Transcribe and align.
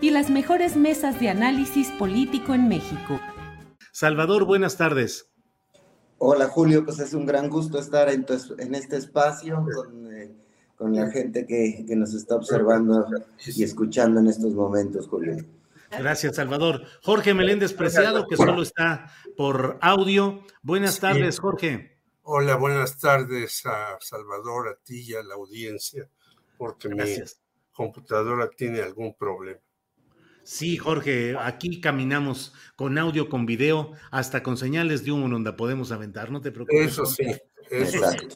y 0.00 0.10
las 0.10 0.30
mejores 0.30 0.76
mesas 0.76 1.18
de 1.20 1.28
análisis 1.28 1.90
político 1.92 2.54
en 2.54 2.68
México. 2.68 3.20
Salvador, 3.92 4.44
buenas 4.44 4.76
tardes. 4.76 5.30
Hola 6.18 6.48
Julio, 6.48 6.84
pues 6.84 6.98
es 6.98 7.14
un 7.14 7.26
gran 7.26 7.48
gusto 7.48 7.78
estar 7.78 8.08
en, 8.08 8.26
en 8.58 8.74
este 8.74 8.96
espacio 8.96 9.64
con, 9.74 10.12
eh, 10.12 10.34
con 10.76 10.94
la 10.94 11.10
gente 11.10 11.46
que, 11.46 11.84
que, 11.86 11.96
nos 11.96 12.12
está 12.14 12.36
observando 12.36 13.06
y 13.46 13.62
escuchando 13.62 14.20
en 14.20 14.26
estos 14.26 14.52
momentos, 14.52 15.08
Julio. 15.08 15.36
Gracias, 15.90 16.36
Salvador. 16.36 16.82
Jorge 17.02 17.34
Meléndez 17.34 17.72
Preciado, 17.72 18.26
que 18.26 18.36
solo 18.36 18.62
está 18.62 19.10
por 19.36 19.78
audio. 19.80 20.42
Buenas 20.62 21.00
tardes, 21.00 21.38
Jorge. 21.38 21.98
Hola, 22.22 22.56
buenas 22.56 22.98
tardes 22.98 23.64
a 23.64 23.96
Salvador, 24.00 24.68
a 24.68 24.76
ti 24.84 25.02
y 25.08 25.14
a 25.14 25.22
la 25.22 25.34
audiencia, 25.34 26.10
porque 26.58 26.88
Gracias. 26.88 27.40
mi 27.40 27.74
computadora 27.74 28.50
tiene 28.50 28.82
algún 28.82 29.14
problema. 29.14 29.60
Sí, 30.50 30.78
Jorge, 30.78 31.36
aquí 31.38 31.78
caminamos 31.78 32.54
con 32.74 32.96
audio, 32.96 33.28
con 33.28 33.44
video, 33.44 33.92
hasta 34.10 34.42
con 34.42 34.56
señales 34.56 35.04
de 35.04 35.12
humo 35.12 35.28
donde 35.28 35.52
podemos 35.52 35.92
aventar, 35.92 36.30
no 36.30 36.40
te 36.40 36.50
preocupes. 36.50 36.92
Eso 36.92 37.04
sí, 37.04 37.26
eso 37.68 38.10
sí. 38.10 38.28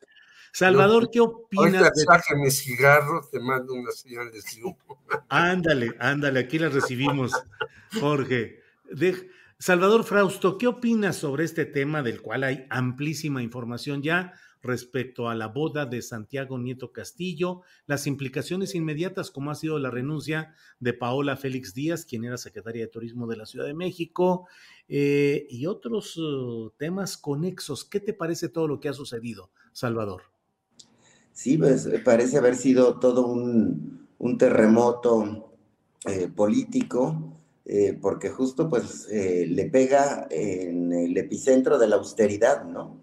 Salvador, 0.53 1.09
¿qué 1.11 1.21
opinas? 1.21 1.91
Ahorita 2.07 2.23
de... 2.29 2.37
mi 2.37 2.51
cigarro, 2.51 3.27
te 3.33 3.41
mando 3.41 3.73
unas 3.73 3.99
señales 3.99 4.45
de 4.45 4.63
humo. 4.63 5.03
Ándale, 5.31 5.97
ándale, 5.99 6.41
aquí 6.41 6.59
las 6.59 6.75
recibimos, 6.75 7.33
Jorge. 7.99 8.61
De... 8.91 9.31
Salvador 9.59 10.05
Frausto, 10.05 10.59
¿qué 10.59 10.67
opinas 10.67 11.17
sobre 11.17 11.45
este 11.45 11.65
tema 11.65 12.03
del 12.03 12.20
cual 12.20 12.45
hay 12.45 12.67
amplísima 12.69 13.42
información 13.42 14.03
ya? 14.03 14.35
Respecto 14.62 15.28
a 15.28 15.34
la 15.34 15.48
boda 15.48 15.86
de 15.86 16.00
Santiago 16.02 16.58
Nieto 16.58 16.92
Castillo, 16.92 17.62
las 17.86 18.06
implicaciones 18.06 18.74
inmediatas 18.74 19.30
como 19.30 19.50
ha 19.50 19.55
sido 19.55 19.78
la 19.78 19.90
renuncia 19.90 20.55
de 20.78 20.92
Paola 20.92 21.36
Félix 21.36 21.74
Díaz, 21.74 22.05
quien 22.05 22.24
era 22.24 22.39
secretaria 22.39 22.83
de 22.83 22.89
Turismo 22.89 23.27
de 23.27 23.36
la 23.36 23.46
Ciudad 23.46 23.67
de 23.67 23.74
México, 23.74 24.46
eh, 24.89 25.46
y 25.50 25.67
otros 25.67 26.17
uh, 26.17 26.73
temas 26.78 27.17
conexos. 27.17 27.84
¿Qué 27.84 28.00
te 28.00 28.14
parece 28.14 28.48
todo 28.48 28.68
lo 28.68 28.78
que 28.78 28.89
ha 28.89 28.92
sucedido, 28.92 29.50
Salvador? 29.73 30.23
Sí, 31.33 31.58
pues 31.58 31.89
parece 32.05 32.39
haber 32.39 32.56
sido 32.56 32.98
todo 32.98 33.27
un, 33.27 34.08
terremoto 34.39 35.52
eh, 36.06 36.29
político. 36.29 37.39
Eh, 37.64 37.96
porque 38.02 38.29
justo 38.29 38.68
pues 38.68 39.06
le 39.08 39.70
pega 39.70 40.27
en 40.30 40.92
el 40.92 41.17
epicentro 41.17 41.79
de 41.79 41.86
la 41.86 41.94
austeridad, 41.94 42.64
¿no? 42.64 43.00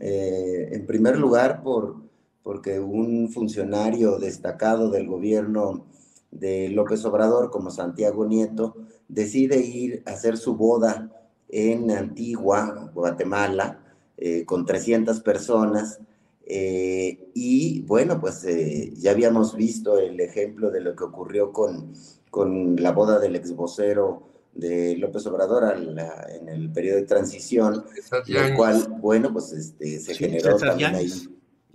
Eh, 0.00 0.70
en 0.72 0.86
primer 0.86 1.18
lugar, 1.18 1.62
por, 1.62 1.96
porque 2.42 2.80
un 2.80 3.28
funcionario 3.28 4.18
destacado 4.18 4.90
del 4.90 5.06
gobierno 5.06 5.86
de 6.30 6.70
López 6.70 7.04
Obrador, 7.04 7.50
como 7.50 7.70
Santiago 7.70 8.24
Nieto, 8.24 8.76
decide 9.08 9.58
ir 9.58 10.02
a 10.06 10.12
hacer 10.12 10.38
su 10.38 10.56
boda 10.56 11.10
en 11.48 11.90
Antigua, 11.90 12.90
Guatemala, 12.94 13.80
eh, 14.16 14.44
con 14.46 14.64
300 14.64 15.20
personas. 15.20 16.00
Eh, 16.46 17.30
y 17.34 17.82
bueno, 17.82 18.20
pues 18.20 18.46
ya 18.94 19.10
habíamos 19.10 19.54
visto 19.54 19.98
el 19.98 20.18
ejemplo 20.20 20.70
de 20.70 20.80
lo 20.80 20.96
que 20.96 21.04
ocurrió 21.04 21.52
con, 21.52 21.92
con 22.30 22.76
la 22.76 22.92
boda 22.92 23.18
del 23.18 23.36
ex 23.36 23.54
vocero 23.54 24.29
de 24.54 24.96
López 24.96 25.26
Obrador 25.26 25.64
en 25.76 26.48
el 26.48 26.70
periodo 26.72 26.96
de 26.96 27.06
transición, 27.06 27.84
el 28.26 28.54
cual, 28.54 28.96
bueno, 29.00 29.32
pues 29.32 29.52
este, 29.52 30.00
se 30.00 30.14
generó 30.14 30.56
también 30.56 30.94
ahí 30.94 31.10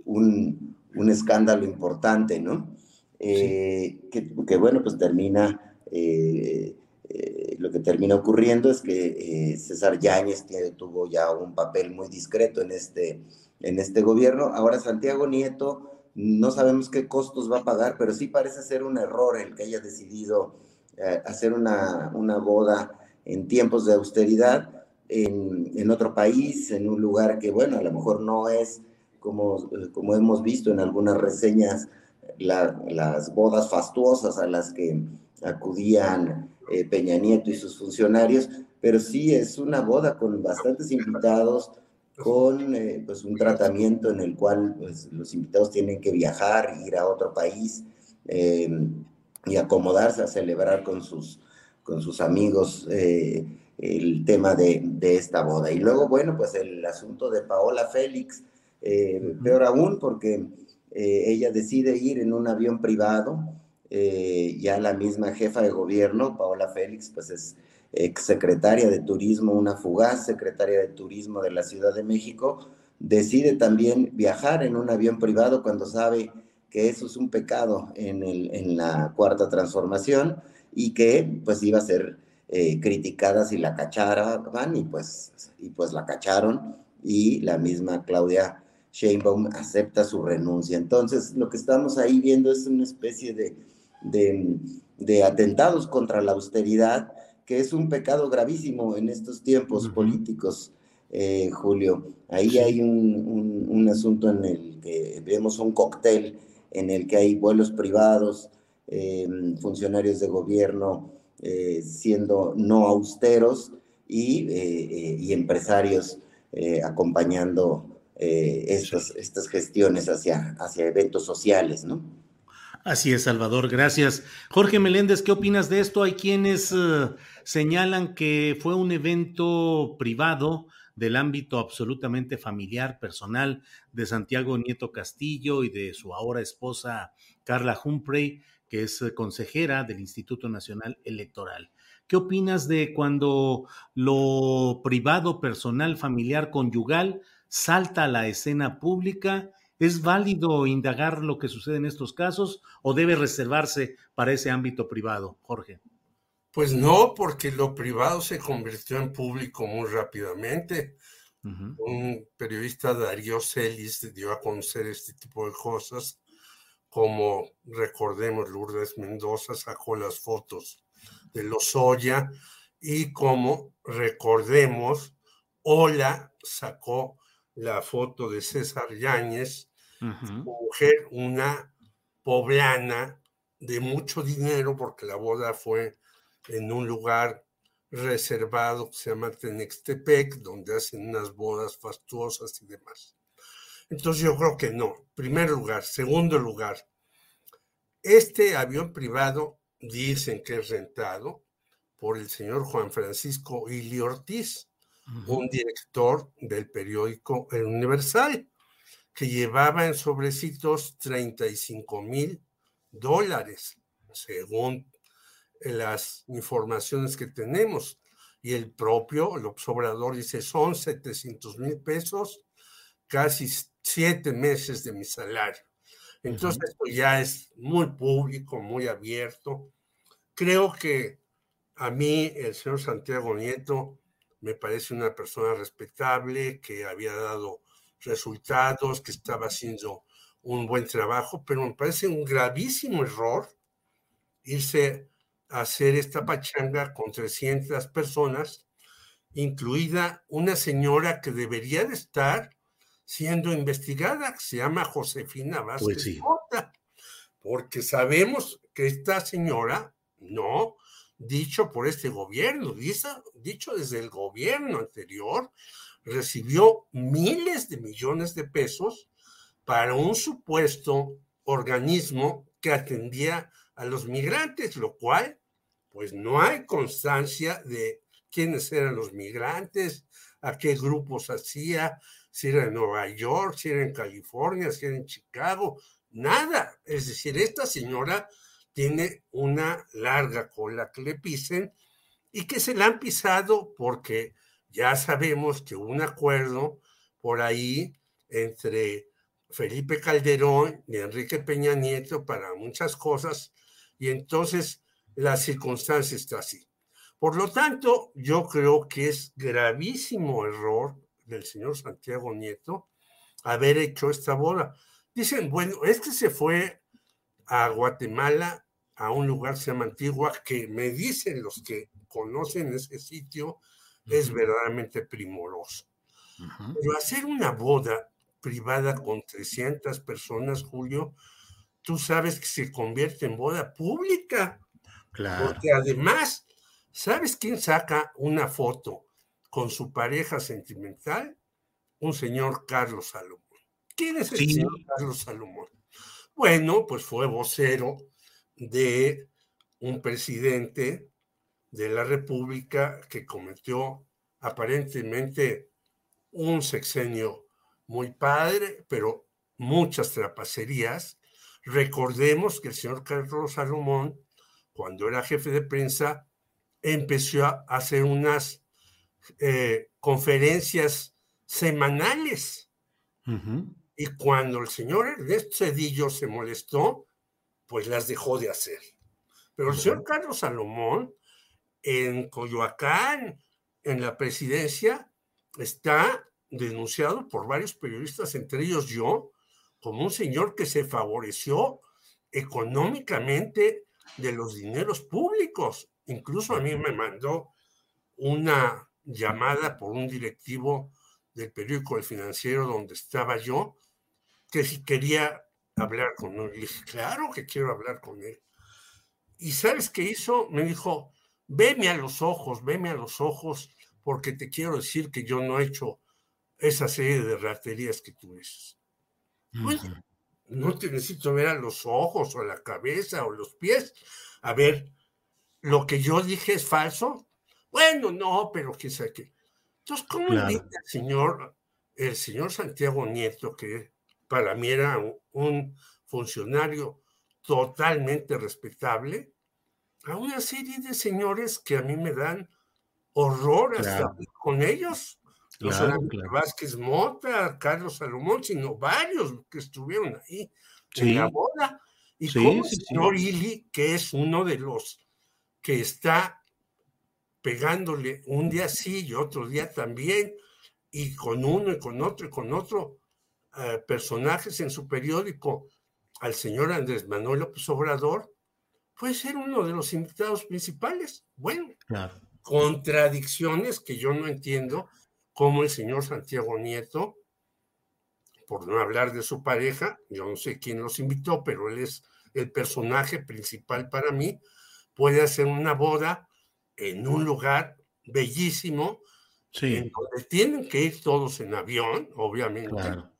un, 0.04 0.76
un, 0.94 1.10
escándalo 1.10 1.64
importante, 1.64 2.38
¿no? 2.38 2.76
Eh, 3.18 3.98
que, 4.10 4.56
bueno, 4.56 4.82
pues 4.82 4.98
termina, 4.98 5.74
eh, 5.90 6.76
eh, 7.08 7.56
lo 7.58 7.70
que 7.70 7.80
termina 7.80 8.14
ocurriendo 8.14 8.70
es 8.70 8.82
que 8.82 9.56
César 9.58 9.98
Yáñez 9.98 10.44
tuvo 10.76 11.08
ya 11.08 11.30
un 11.30 11.54
papel 11.54 11.92
muy 11.92 12.08
discreto 12.08 12.60
en 12.60 12.72
este, 12.72 13.20
en 13.60 13.78
este 13.78 14.02
gobierno. 14.02 14.46
Ahora 14.54 14.80
Santiago 14.80 15.26
Nieto, 15.26 16.02
no 16.14 16.50
sabemos 16.50 16.90
qué 16.90 17.08
costos 17.08 17.50
va 17.50 17.58
a 17.58 17.64
pagar, 17.64 17.96
pero 17.98 18.12
sí 18.12 18.28
parece 18.28 18.62
ser 18.62 18.82
un 18.82 18.98
error 18.98 19.38
el 19.38 19.54
que 19.54 19.64
haya 19.64 19.80
decidido 19.80 20.54
eh, 20.96 21.22
hacer 21.24 21.52
una, 21.52 22.10
una, 22.14 22.38
boda 22.38 22.98
en 23.24 23.48
tiempos 23.48 23.86
de 23.86 23.94
austeridad 23.94 24.84
en, 25.08 25.70
en, 25.74 25.90
otro 25.90 26.14
país, 26.14 26.70
en 26.70 26.88
un 26.88 27.00
lugar 27.00 27.38
que, 27.38 27.50
bueno, 27.50 27.78
a 27.78 27.82
lo 27.82 27.92
mejor 27.92 28.20
no 28.20 28.48
es 28.48 28.80
como, 29.20 29.68
como 29.92 30.14
hemos 30.14 30.42
visto 30.42 30.70
en 30.70 30.80
algunas 30.80 31.16
reseñas, 31.16 31.88
las 32.38 33.34
bodas 33.34 33.70
fastuosas 33.70 34.38
a 34.38 34.46
las 34.46 34.72
que 34.72 35.02
acudían 35.42 36.50
eh, 36.70 36.84
Peña 36.84 37.18
Nieto 37.18 37.50
y 37.50 37.54
sus 37.54 37.78
funcionarios, 37.78 38.48
pero 38.80 39.00
sí 39.00 39.34
es 39.34 39.58
una 39.58 39.80
boda 39.80 40.18
con 40.18 40.42
bastantes 40.42 40.90
invitados, 40.90 41.72
con 42.16 42.74
eh, 42.74 43.02
pues 43.04 43.24
un 43.24 43.36
tratamiento 43.36 44.10
en 44.10 44.20
el 44.20 44.36
cual 44.36 44.74
pues, 44.78 45.08
los 45.12 45.34
invitados 45.34 45.70
tienen 45.70 46.00
que 46.00 46.12
viajar, 46.12 46.74
ir 46.84 46.96
a 46.96 47.06
otro 47.06 47.32
país. 47.32 47.84
Eh, 48.26 48.68
y 49.46 49.56
acomodarse 49.56 50.22
a 50.22 50.26
celebrar 50.26 50.82
con 50.82 51.02
sus, 51.02 51.40
con 51.82 52.02
sus 52.02 52.20
amigos 52.20 52.86
eh, 52.90 53.46
el 53.78 54.24
tema 54.24 54.54
de, 54.54 54.82
de, 54.84 55.16
esta 55.16 55.42
boda. 55.42 55.70
Y 55.70 55.78
luego, 55.78 56.08
bueno, 56.08 56.36
pues 56.36 56.54
el 56.54 56.84
asunto 56.84 57.30
de 57.30 57.42
Paola 57.42 57.86
Félix, 57.86 58.42
eh, 58.82 59.34
peor 59.42 59.64
aún 59.64 59.98
porque 59.98 60.44
eh, 60.90 61.24
ella 61.26 61.52
decide 61.52 61.96
ir 61.96 62.18
en 62.18 62.32
un 62.32 62.48
avión 62.48 62.80
privado, 62.80 63.52
ya 63.88 64.78
la 64.80 64.94
misma 64.94 65.32
jefa 65.32 65.62
de 65.62 65.70
gobierno, 65.70 66.36
Paola 66.36 66.68
Félix, 66.68 67.08
pues 67.14 67.30
es 67.30 67.56
ex 67.92 68.22
secretaria 68.22 68.90
de 68.90 68.98
Turismo, 68.98 69.52
una 69.52 69.76
fugaz 69.76 70.26
secretaria 70.26 70.80
de 70.80 70.88
Turismo 70.88 71.40
de 71.40 71.52
la 71.52 71.62
Ciudad 71.62 71.94
de 71.94 72.02
México, 72.02 72.68
decide 72.98 73.54
también 73.54 74.10
viajar 74.12 74.64
en 74.64 74.76
un 74.76 74.90
avión 74.90 75.18
privado 75.18 75.62
cuando 75.62 75.86
sabe 75.86 76.32
que 76.76 76.90
eso 76.90 77.06
es 77.06 77.16
un 77.16 77.30
pecado 77.30 77.88
en, 77.94 78.22
el, 78.22 78.54
en 78.54 78.76
la 78.76 79.14
cuarta 79.16 79.48
transformación 79.48 80.42
y 80.74 80.92
que 80.92 81.40
pues 81.42 81.62
iba 81.62 81.78
a 81.78 81.80
ser 81.80 82.18
eh, 82.50 82.78
criticada 82.80 83.46
si 83.46 83.56
la 83.56 83.74
cacharan 83.74 84.76
y 84.76 84.84
pues, 84.84 85.32
y 85.58 85.70
pues 85.70 85.94
la 85.94 86.04
cacharon 86.04 86.76
y 87.02 87.40
la 87.40 87.56
misma 87.56 88.02
Claudia 88.02 88.62
Sheinbaum 88.92 89.46
acepta 89.54 90.04
su 90.04 90.22
renuncia. 90.22 90.76
Entonces 90.76 91.34
lo 91.34 91.48
que 91.48 91.56
estamos 91.56 91.96
ahí 91.96 92.20
viendo 92.20 92.52
es 92.52 92.66
una 92.66 92.84
especie 92.84 93.32
de, 93.32 93.56
de, 94.98 95.24
atentados 95.24 95.86
contra 95.86 96.20
la 96.20 96.32
austeridad 96.32 97.10
que 97.46 97.58
es 97.58 97.72
un 97.72 97.88
pecado 97.88 98.28
gravísimo 98.28 98.98
en 98.98 99.08
estos 99.08 99.40
tiempos 99.40 99.88
políticos, 99.88 100.72
eh, 101.08 101.48
Julio. 101.52 102.06
Ahí 102.28 102.58
hay 102.58 102.82
un, 102.82 103.14
un, 103.26 103.66
un, 103.66 103.88
asunto 103.88 104.28
en 104.28 104.44
el 104.44 104.80
que 104.82 105.22
vemos 105.24 105.58
un 105.58 105.72
cóctel 105.72 106.38
en 106.70 106.90
el 106.90 107.06
que 107.06 107.16
hay 107.16 107.34
vuelos 107.34 107.70
privados, 107.70 108.50
em, 108.86 109.56
funcionarios 109.58 110.20
de 110.20 110.28
gobierno 110.28 111.12
eh, 111.42 111.82
siendo 111.82 112.54
no 112.56 112.86
austeros 112.86 113.72
y, 114.08 114.46
eh, 114.50 115.32
empresarios 115.32 116.18
acompañando 116.82 118.00
estas, 118.18 119.10
estas 119.14 119.46
gestiones 119.48 120.08
hacia, 120.08 120.56
hacia 120.58 120.86
eventos 120.86 121.26
sociales, 121.26 121.84
¿no? 121.84 122.00
Así 122.82 123.12
es, 123.12 123.24
Salvador, 123.24 123.68
gracias. 123.68 124.22
Jorge 124.48 124.78
Meléndez, 124.78 125.20
¿qué 125.20 125.32
opinas 125.32 125.68
de 125.68 125.80
esto? 125.80 126.02
Hay 126.02 126.14
quienes 126.14 126.74
señalan 127.44 128.14
que 128.14 128.56
fue 128.58 128.74
un 128.74 128.90
evento 128.90 129.96
privado 129.98 130.68
del 130.96 131.14
ámbito 131.14 131.58
absolutamente 131.58 132.38
familiar, 132.38 132.98
personal 132.98 133.62
de 133.92 134.06
Santiago 134.06 134.58
Nieto 134.58 134.90
Castillo 134.90 135.62
y 135.62 135.68
de 135.68 135.94
su 135.94 136.14
ahora 136.14 136.40
esposa 136.40 137.12
Carla 137.44 137.78
Humphrey, 137.82 138.42
que 138.68 138.82
es 138.82 139.00
eh, 139.02 139.14
consejera 139.14 139.84
del 139.84 140.00
Instituto 140.00 140.48
Nacional 140.48 140.98
Electoral. 141.04 141.70
¿Qué 142.06 142.16
opinas 142.16 142.66
de 142.66 142.94
cuando 142.94 143.68
lo 143.94 144.80
privado, 144.82 145.40
personal, 145.40 145.96
familiar, 145.96 146.50
conyugal 146.50 147.20
salta 147.48 148.04
a 148.04 148.08
la 148.08 148.26
escena 148.26 148.80
pública? 148.80 149.50
¿Es 149.78 150.02
válido 150.02 150.66
indagar 150.66 151.22
lo 151.22 151.38
que 151.38 151.48
sucede 151.48 151.76
en 151.76 151.86
estos 151.86 152.12
casos 152.12 152.62
o 152.82 152.94
debe 152.94 153.16
reservarse 153.16 153.96
para 154.14 154.32
ese 154.32 154.50
ámbito 154.50 154.88
privado, 154.88 155.36
Jorge? 155.42 155.80
Pues 156.56 156.72
no, 156.72 157.12
porque 157.12 157.52
lo 157.52 157.74
privado 157.74 158.22
se 158.22 158.38
convirtió 158.38 158.96
en 158.96 159.12
público 159.12 159.66
muy 159.66 159.86
rápidamente. 159.90 160.96
Un 161.42 162.30
periodista, 162.34 162.94
Darío 162.94 163.40
Celis, 163.40 164.14
dio 164.14 164.32
a 164.32 164.40
conocer 164.40 164.86
este 164.86 165.12
tipo 165.12 165.44
de 165.44 165.52
cosas, 165.52 166.18
como 166.88 167.46
recordemos, 167.66 168.48
Lourdes 168.48 168.96
Mendoza 168.96 169.54
sacó 169.54 169.96
las 169.96 170.18
fotos 170.18 170.82
de 171.34 171.42
los 171.42 171.76
Oya 171.76 172.30
y 172.80 173.12
como 173.12 173.74
recordemos, 173.84 175.14
Ola 175.60 176.32
sacó 176.42 177.18
la 177.54 177.82
foto 177.82 178.30
de 178.30 178.40
César 178.40 178.94
Yáñez, 178.94 179.70
mujer, 180.00 181.06
una 181.10 181.74
poblana 182.22 183.20
de 183.60 183.78
mucho 183.78 184.22
dinero, 184.22 184.74
porque 184.74 185.04
la 185.04 185.16
boda 185.16 185.52
fue 185.52 185.98
en 186.48 186.72
un 186.72 186.86
lugar 186.86 187.44
reservado 187.90 188.90
que 188.90 188.96
se 188.96 189.10
llama 189.10 189.30
Tenextepec, 189.30 190.36
donde 190.36 190.76
hacen 190.76 191.08
unas 191.08 191.34
bodas 191.34 191.76
fastuosas 191.76 192.60
y 192.62 192.66
demás. 192.66 193.16
Entonces 193.90 194.22
yo 194.22 194.36
creo 194.36 194.56
que 194.56 194.70
no. 194.70 195.06
Primer 195.14 195.50
lugar. 195.50 195.84
Segundo 195.84 196.38
lugar, 196.38 196.88
este 198.02 198.56
avión 198.56 198.92
privado 198.92 199.60
dicen 199.80 200.42
que 200.44 200.56
es 200.56 200.68
rentado 200.68 201.44
por 201.96 202.18
el 202.18 202.28
señor 202.28 202.64
Juan 202.64 202.92
Francisco 202.92 203.68
Ili 203.70 204.00
Ortiz, 204.00 204.68
un 205.28 205.48
director 205.48 206.32
del 206.40 206.68
periódico 206.70 207.46
El 207.52 207.64
Universal, 207.64 208.48
que 209.14 209.28
llevaba 209.28 209.86
en 209.86 209.94
sobrecitos 209.94 210.98
35 210.98 212.02
mil 212.02 212.42
dólares, 212.90 213.78
según 214.12 214.92
las 215.60 216.24
informaciones 216.28 217.16
que 217.16 217.26
tenemos. 217.26 218.00
Y 218.42 218.54
el 218.54 218.70
propio 218.70 219.36
el 219.36 219.46
Obrador 219.46 220.16
dice, 220.16 220.40
son 220.40 220.74
700 220.74 221.58
mil 221.58 221.80
pesos, 221.80 222.42
casi 223.06 223.48
siete 223.82 224.32
meses 224.32 224.84
de 224.84 224.92
mi 224.92 225.04
salario. 225.04 225.62
Entonces, 226.22 226.70
esto 226.70 226.84
ya 226.86 227.20
es 227.20 227.52
muy 227.56 227.86
público, 227.86 228.60
muy 228.60 228.88
abierto. 228.88 229.72
Creo 230.34 230.72
que 230.72 231.20
a 231.76 231.90
mí 231.90 232.32
el 232.34 232.54
señor 232.54 232.80
Santiago 232.80 233.34
Nieto 233.34 233.98
me 234.40 234.54
parece 234.54 234.94
una 234.94 235.14
persona 235.14 235.54
respetable, 235.54 236.60
que 236.60 236.84
había 236.84 237.14
dado 237.14 237.62
resultados, 238.00 239.00
que 239.00 239.12
estaba 239.12 239.46
haciendo 239.46 240.04
un 240.42 240.66
buen 240.66 240.86
trabajo, 240.86 241.44
pero 241.44 241.62
me 241.62 241.74
parece 241.74 242.06
un 242.06 242.24
gravísimo 242.24 243.02
error 243.02 243.48
irse 244.44 245.10
hacer 245.48 245.94
esta 245.94 246.24
pachanga 246.24 246.92
con 246.94 247.12
300 247.12 247.86
personas, 247.88 248.66
incluida 249.34 250.24
una 250.28 250.56
señora 250.56 251.20
que 251.20 251.30
debería 251.30 251.84
de 251.84 251.94
estar 251.94 252.50
siendo 253.04 253.52
investigada, 253.52 254.32
que 254.32 254.40
se 254.40 254.56
llama 254.56 254.84
Josefina 254.84 255.60
Vázquez 255.60 256.04
pues 256.04 256.20
porque 257.38 257.80
sabemos 257.80 258.60
que 258.74 258.88
esta 258.88 259.20
señora, 259.20 259.94
no, 260.18 260.76
dicho 261.16 261.70
por 261.70 261.86
este 261.86 262.08
gobierno, 262.08 262.74
dicho 262.74 263.76
desde 263.76 264.00
el 264.00 264.10
gobierno 264.10 264.78
anterior, 264.78 265.52
recibió 266.04 266.88
miles 266.90 267.68
de 267.68 267.76
millones 267.76 268.34
de 268.34 268.44
pesos 268.44 269.08
para 269.64 269.94
un 269.94 270.16
supuesto 270.16 271.18
organismo 271.44 272.48
que 272.60 272.72
atendía 272.72 273.52
a 273.76 273.84
los 273.84 274.06
migrantes, 274.06 274.76
lo 274.76 274.96
cual, 274.96 275.38
pues 275.88 276.12
no 276.12 276.40
hay 276.40 276.66
constancia 276.66 277.62
de 277.64 278.02
quiénes 278.30 278.70
eran 278.72 278.96
los 278.96 279.12
migrantes, 279.12 280.04
a 280.40 280.58
qué 280.58 280.74
grupos 280.74 281.30
hacía, 281.30 281.98
si 282.30 282.48
era 282.48 282.64
en 282.64 282.74
Nueva 282.74 283.08
York, 283.08 283.56
si 283.56 283.70
era 283.70 283.82
en 283.82 283.92
California, 283.92 284.70
si 284.70 284.86
era 284.86 284.96
en 284.96 285.06
Chicago, 285.06 285.80
nada. 286.10 286.78
Es 286.84 287.06
decir, 287.06 287.38
esta 287.38 287.66
señora 287.66 288.28
tiene 288.72 289.24
una 289.30 289.86
larga 289.94 290.50
cola 290.50 290.90
que 290.92 291.02
le 291.02 291.14
pisen 291.14 291.72
y 292.32 292.46
que 292.46 292.60
se 292.60 292.74
la 292.74 292.86
han 292.86 292.98
pisado 292.98 293.74
porque 293.74 294.34
ya 294.68 294.96
sabemos 294.96 295.62
que 295.62 295.76
un 295.76 296.02
acuerdo 296.02 296.80
por 297.20 297.40
ahí 297.40 297.94
entre 298.28 299.08
Felipe 299.48 300.00
Calderón 300.00 300.84
y 300.86 300.98
Enrique 300.98 301.38
Peña 301.38 301.74
Nieto 301.74 302.26
para 302.26 302.54
muchas 302.54 302.96
cosas 302.96 303.54
y 303.98 304.08
entonces 304.10 304.82
la 305.14 305.36
circunstancia 305.36 306.16
está 306.16 306.38
así. 306.40 306.68
Por 307.18 307.36
lo 307.36 307.50
tanto, 307.50 308.12
yo 308.14 308.46
creo 308.46 308.88
que 308.88 309.08
es 309.08 309.32
gravísimo 309.36 310.44
error 310.46 310.96
del 311.24 311.44
señor 311.44 311.76
Santiago 311.76 312.34
Nieto 312.34 312.88
haber 313.42 313.78
hecho 313.78 314.10
esta 314.10 314.34
boda. 314.34 314.74
Dicen, 315.14 315.50
bueno, 315.50 315.84
es 315.84 316.00
que 316.00 316.10
se 316.10 316.30
fue 316.30 316.82
a 317.46 317.68
Guatemala, 317.68 318.66
a 318.96 319.10
un 319.10 319.26
lugar 319.26 319.54
que 319.54 319.60
se 319.60 319.70
llama 319.70 319.84
Antigua, 319.84 320.32
que 320.44 320.68
me 320.68 320.90
dicen 320.90 321.42
los 321.42 321.62
que 321.62 321.90
conocen 322.08 322.72
ese 322.74 322.98
sitio, 322.98 323.58
es 324.04 324.32
verdaderamente 324.32 325.02
primoroso. 325.02 325.86
Pero 326.38 326.96
hacer 326.96 327.24
una 327.24 327.52
boda 327.52 328.10
privada 328.40 328.94
con 328.94 329.22
300 329.24 330.00
personas, 330.00 330.62
Julio, 330.62 331.14
tú 331.86 331.98
sabes 331.98 332.40
que 332.40 332.46
se 332.46 332.72
convierte 332.72 333.26
en 333.26 333.36
boda 333.36 333.72
pública. 333.72 334.60
Claro. 335.12 335.46
Porque 335.46 335.70
además, 335.70 336.44
¿sabes 336.90 337.36
quién 337.36 337.60
saca 337.60 338.12
una 338.16 338.48
foto 338.48 339.06
con 339.50 339.70
su 339.70 339.92
pareja 339.92 340.40
sentimental? 340.40 341.38
Un 342.00 342.12
señor 342.12 342.66
Carlos 342.66 343.10
Salomón. 343.10 343.40
¿Quién 343.94 344.16
es 344.16 344.32
el 344.32 344.38
señor 344.38 344.72
Carlos 344.84 345.18
Salomón? 345.20 345.68
Bueno, 346.34 346.88
pues 346.88 347.04
fue 347.04 347.28
vocero 347.28 347.98
de 348.56 349.30
un 349.78 350.02
presidente 350.02 351.12
de 351.70 351.88
la 351.88 352.02
República 352.02 353.00
que 353.08 353.24
cometió 353.24 354.08
aparentemente 354.40 355.70
un 356.32 356.62
sexenio 356.62 357.46
muy 357.86 358.12
padre, 358.12 358.84
pero 358.88 359.28
muchas 359.56 360.10
trapacerías 360.10 361.20
Recordemos 361.66 362.60
que 362.60 362.68
el 362.68 362.74
señor 362.74 363.02
Carlos 363.02 363.54
Salomón, 363.54 364.20
cuando 364.72 365.08
era 365.08 365.24
jefe 365.24 365.50
de 365.50 365.62
prensa, 365.62 366.28
empezó 366.80 367.44
a 367.44 367.64
hacer 367.68 368.04
unas 368.04 368.62
eh, 369.40 369.90
conferencias 369.98 371.16
semanales. 371.44 372.70
Y 373.96 374.06
cuando 374.16 374.60
el 374.60 374.68
señor 374.68 375.08
Ernesto 375.08 375.56
Cedillo 375.56 376.08
se 376.08 376.28
molestó, 376.28 377.08
pues 377.66 377.88
las 377.88 378.06
dejó 378.06 378.38
de 378.38 378.48
hacer. 378.48 378.78
Pero 379.56 379.72
el 379.72 379.76
señor 379.76 380.04
Carlos 380.04 380.38
Salomón, 380.38 381.12
en 381.82 382.30
Coyoacán, 382.30 383.42
en 383.82 384.00
la 384.00 384.16
presidencia, 384.16 385.10
está 385.58 386.30
denunciado 386.48 387.28
por 387.28 387.48
varios 387.48 387.74
periodistas, 387.74 388.36
entre 388.36 388.62
ellos 388.62 388.86
yo, 388.86 389.32
como 389.80 390.04
un 390.04 390.10
señor 390.10 390.54
que 390.54 390.66
se 390.66 390.84
favoreció 390.84 391.80
económicamente 392.32 393.86
de 394.16 394.32
los 394.32 394.54
dineros 394.54 395.00
públicos. 395.02 395.90
Incluso 396.06 396.54
a 396.54 396.60
mí 396.60 396.74
me 396.76 396.92
mandó 396.92 397.50
una 398.16 398.88
llamada 399.04 399.76
por 399.76 399.92
un 399.92 400.08
directivo 400.08 400.92
del 401.34 401.52
periódico 401.52 401.96
El 401.96 402.04
Financiero 402.04 402.66
donde 402.66 402.94
estaba 402.94 403.36
yo, 403.36 403.78
que 404.50 404.64
si 404.64 404.82
quería 404.82 405.42
hablar 405.76 406.14
con 406.16 406.34
él. 406.40 406.52
Y 406.54 406.60
dije, 406.60 406.84
claro 406.84 407.30
que 407.32 407.44
quiero 407.44 407.70
hablar 407.70 408.00
con 408.00 408.20
él. 408.22 408.42
¿Y 409.38 409.52
sabes 409.52 409.90
qué 409.90 410.02
hizo? 410.02 410.48
Me 410.50 410.64
dijo, 410.64 411.12
veme 411.46 411.88
a 411.88 411.96
los 411.96 412.22
ojos, 412.22 412.64
veme 412.64 412.90
a 412.90 412.94
los 412.94 413.20
ojos, 413.20 413.76
porque 414.02 414.32
te 414.32 414.48
quiero 414.48 414.76
decir 414.76 415.10
que 415.10 415.24
yo 415.24 415.40
no 415.40 415.58
he 415.58 415.64
hecho 415.64 416.00
esa 416.58 416.88
serie 416.88 417.20
de 417.20 417.36
raterías 417.36 418.00
que 418.00 418.12
tú 418.12 418.34
dices. 418.34 418.75
Bueno, 419.62 420.02
no 420.48 420.78
te 420.78 420.90
necesito 420.90 421.34
ver 421.34 421.48
a 421.48 421.54
los 421.54 421.86
ojos 421.86 422.34
o 422.34 422.40
a 422.40 422.44
la 422.44 422.62
cabeza 422.62 423.24
o 423.24 423.30
los 423.30 423.54
pies. 423.54 423.94
A 424.42 424.52
ver, 424.52 424.92
lo 425.60 425.86
que 425.86 426.00
yo 426.00 426.20
dije 426.22 426.54
es 426.54 426.64
falso. 426.64 427.28
Bueno, 427.70 428.10
no, 428.12 428.50
pero 428.52 428.72
sabe 428.90 429.12
qué. 429.12 429.32
Entonces, 429.80 430.06
¿cómo 430.08 430.28
claro. 430.28 430.48
el 430.48 430.62
señor, 430.84 431.56
el 431.94 432.16
señor 432.16 432.52
Santiago 432.52 433.06
Nieto, 433.06 433.56
que 433.56 433.92
para 434.28 434.54
mí 434.54 434.68
era 434.68 435.00
un 435.32 435.76
funcionario 436.06 437.02
totalmente 437.42 438.36
respetable, 438.36 439.32
a 440.04 440.16
una 440.16 440.40
serie 440.40 440.78
de 440.78 440.94
señores 440.94 441.58
que 441.58 441.76
a 441.76 441.82
mí 441.82 441.96
me 441.96 442.12
dan 442.12 442.48
horror 443.12 443.76
hasta 443.78 444.14
con 444.32 444.62
ellos. 444.62 445.18
No 445.60 445.72
solamente 445.72 446.18
Vázquez 446.30 446.76
Mota, 446.76 447.58
Carlos 447.58 447.96
Salomón, 447.96 448.44
sino 448.44 448.76
varios 448.76 449.32
que 449.50 449.58
estuvieron 449.58 450.20
ahí 450.28 450.50
en 450.96 451.14
la 451.14 451.26
boda. 451.26 451.80
Y 452.18 452.32
como 452.32 452.64
el 452.64 452.70
señor 452.70 453.16
Ili, 453.16 453.68
que 453.72 453.94
es 453.94 454.12
uno 454.12 454.44
de 454.44 454.58
los 454.58 455.00
que 455.60 455.80
está 455.80 456.42
pegándole 457.42 458.22
un 458.26 458.48
día 458.50 458.68
sí 458.68 459.06
y 459.06 459.14
otro 459.14 459.48
día 459.48 459.72
también, 459.72 460.34
y 460.90 461.14
con 461.14 461.44
uno 461.44 461.72
y 461.72 461.78
con 461.78 462.00
otro 462.02 462.26
y 462.26 462.30
con 462.30 462.52
otro 462.52 462.98
uh, 463.56 463.86
personajes 463.86 464.60
en 464.60 464.70
su 464.70 464.88
periódico 464.88 465.68
al 466.20 466.34
señor 466.34 466.72
Andrés 466.72 467.06
Manuel 467.06 467.40
López 467.40 467.68
Obrador, 467.68 468.32
puede 468.98 469.14
ser 469.14 469.36
uno 469.36 469.62
de 469.62 469.72
los 469.72 469.92
invitados 469.92 470.44
principales. 470.44 471.26
Bueno, 471.36 471.68
claro. 471.86 472.18
contradicciones 472.40 473.80
que 473.80 473.98
yo 473.98 474.14
no 474.14 474.26
entiendo, 474.26 474.88
como 475.36 475.62
el 475.64 475.68
señor 475.68 476.02
Santiago 476.02 476.58
Nieto, 476.58 477.18
por 478.48 478.66
no 478.66 478.80
hablar 478.80 479.12
de 479.12 479.20
su 479.22 479.42
pareja, 479.42 479.98
yo 480.08 480.24
no 480.24 480.34
sé 480.36 480.58
quién 480.58 480.80
los 480.80 480.98
invitó, 480.98 481.44
pero 481.44 481.68
él 481.68 481.78
es 481.80 482.04
el 482.32 482.50
personaje 482.52 483.18
principal 483.18 483.90
para 483.90 484.12
mí, 484.12 484.40
puede 484.94 485.20
hacer 485.20 485.44
una 485.44 485.74
boda 485.74 486.26
en 486.78 487.06
un 487.06 487.26
lugar 487.26 487.76
bellísimo, 488.06 489.02
sí. 489.52 489.76
en 489.76 489.90
donde 489.90 490.24
tienen 490.26 490.68
que 490.70 490.82
ir 490.84 491.02
todos 491.02 491.40
en 491.40 491.54
avión, 491.54 492.08
obviamente, 492.16 492.70
claro. 492.70 493.12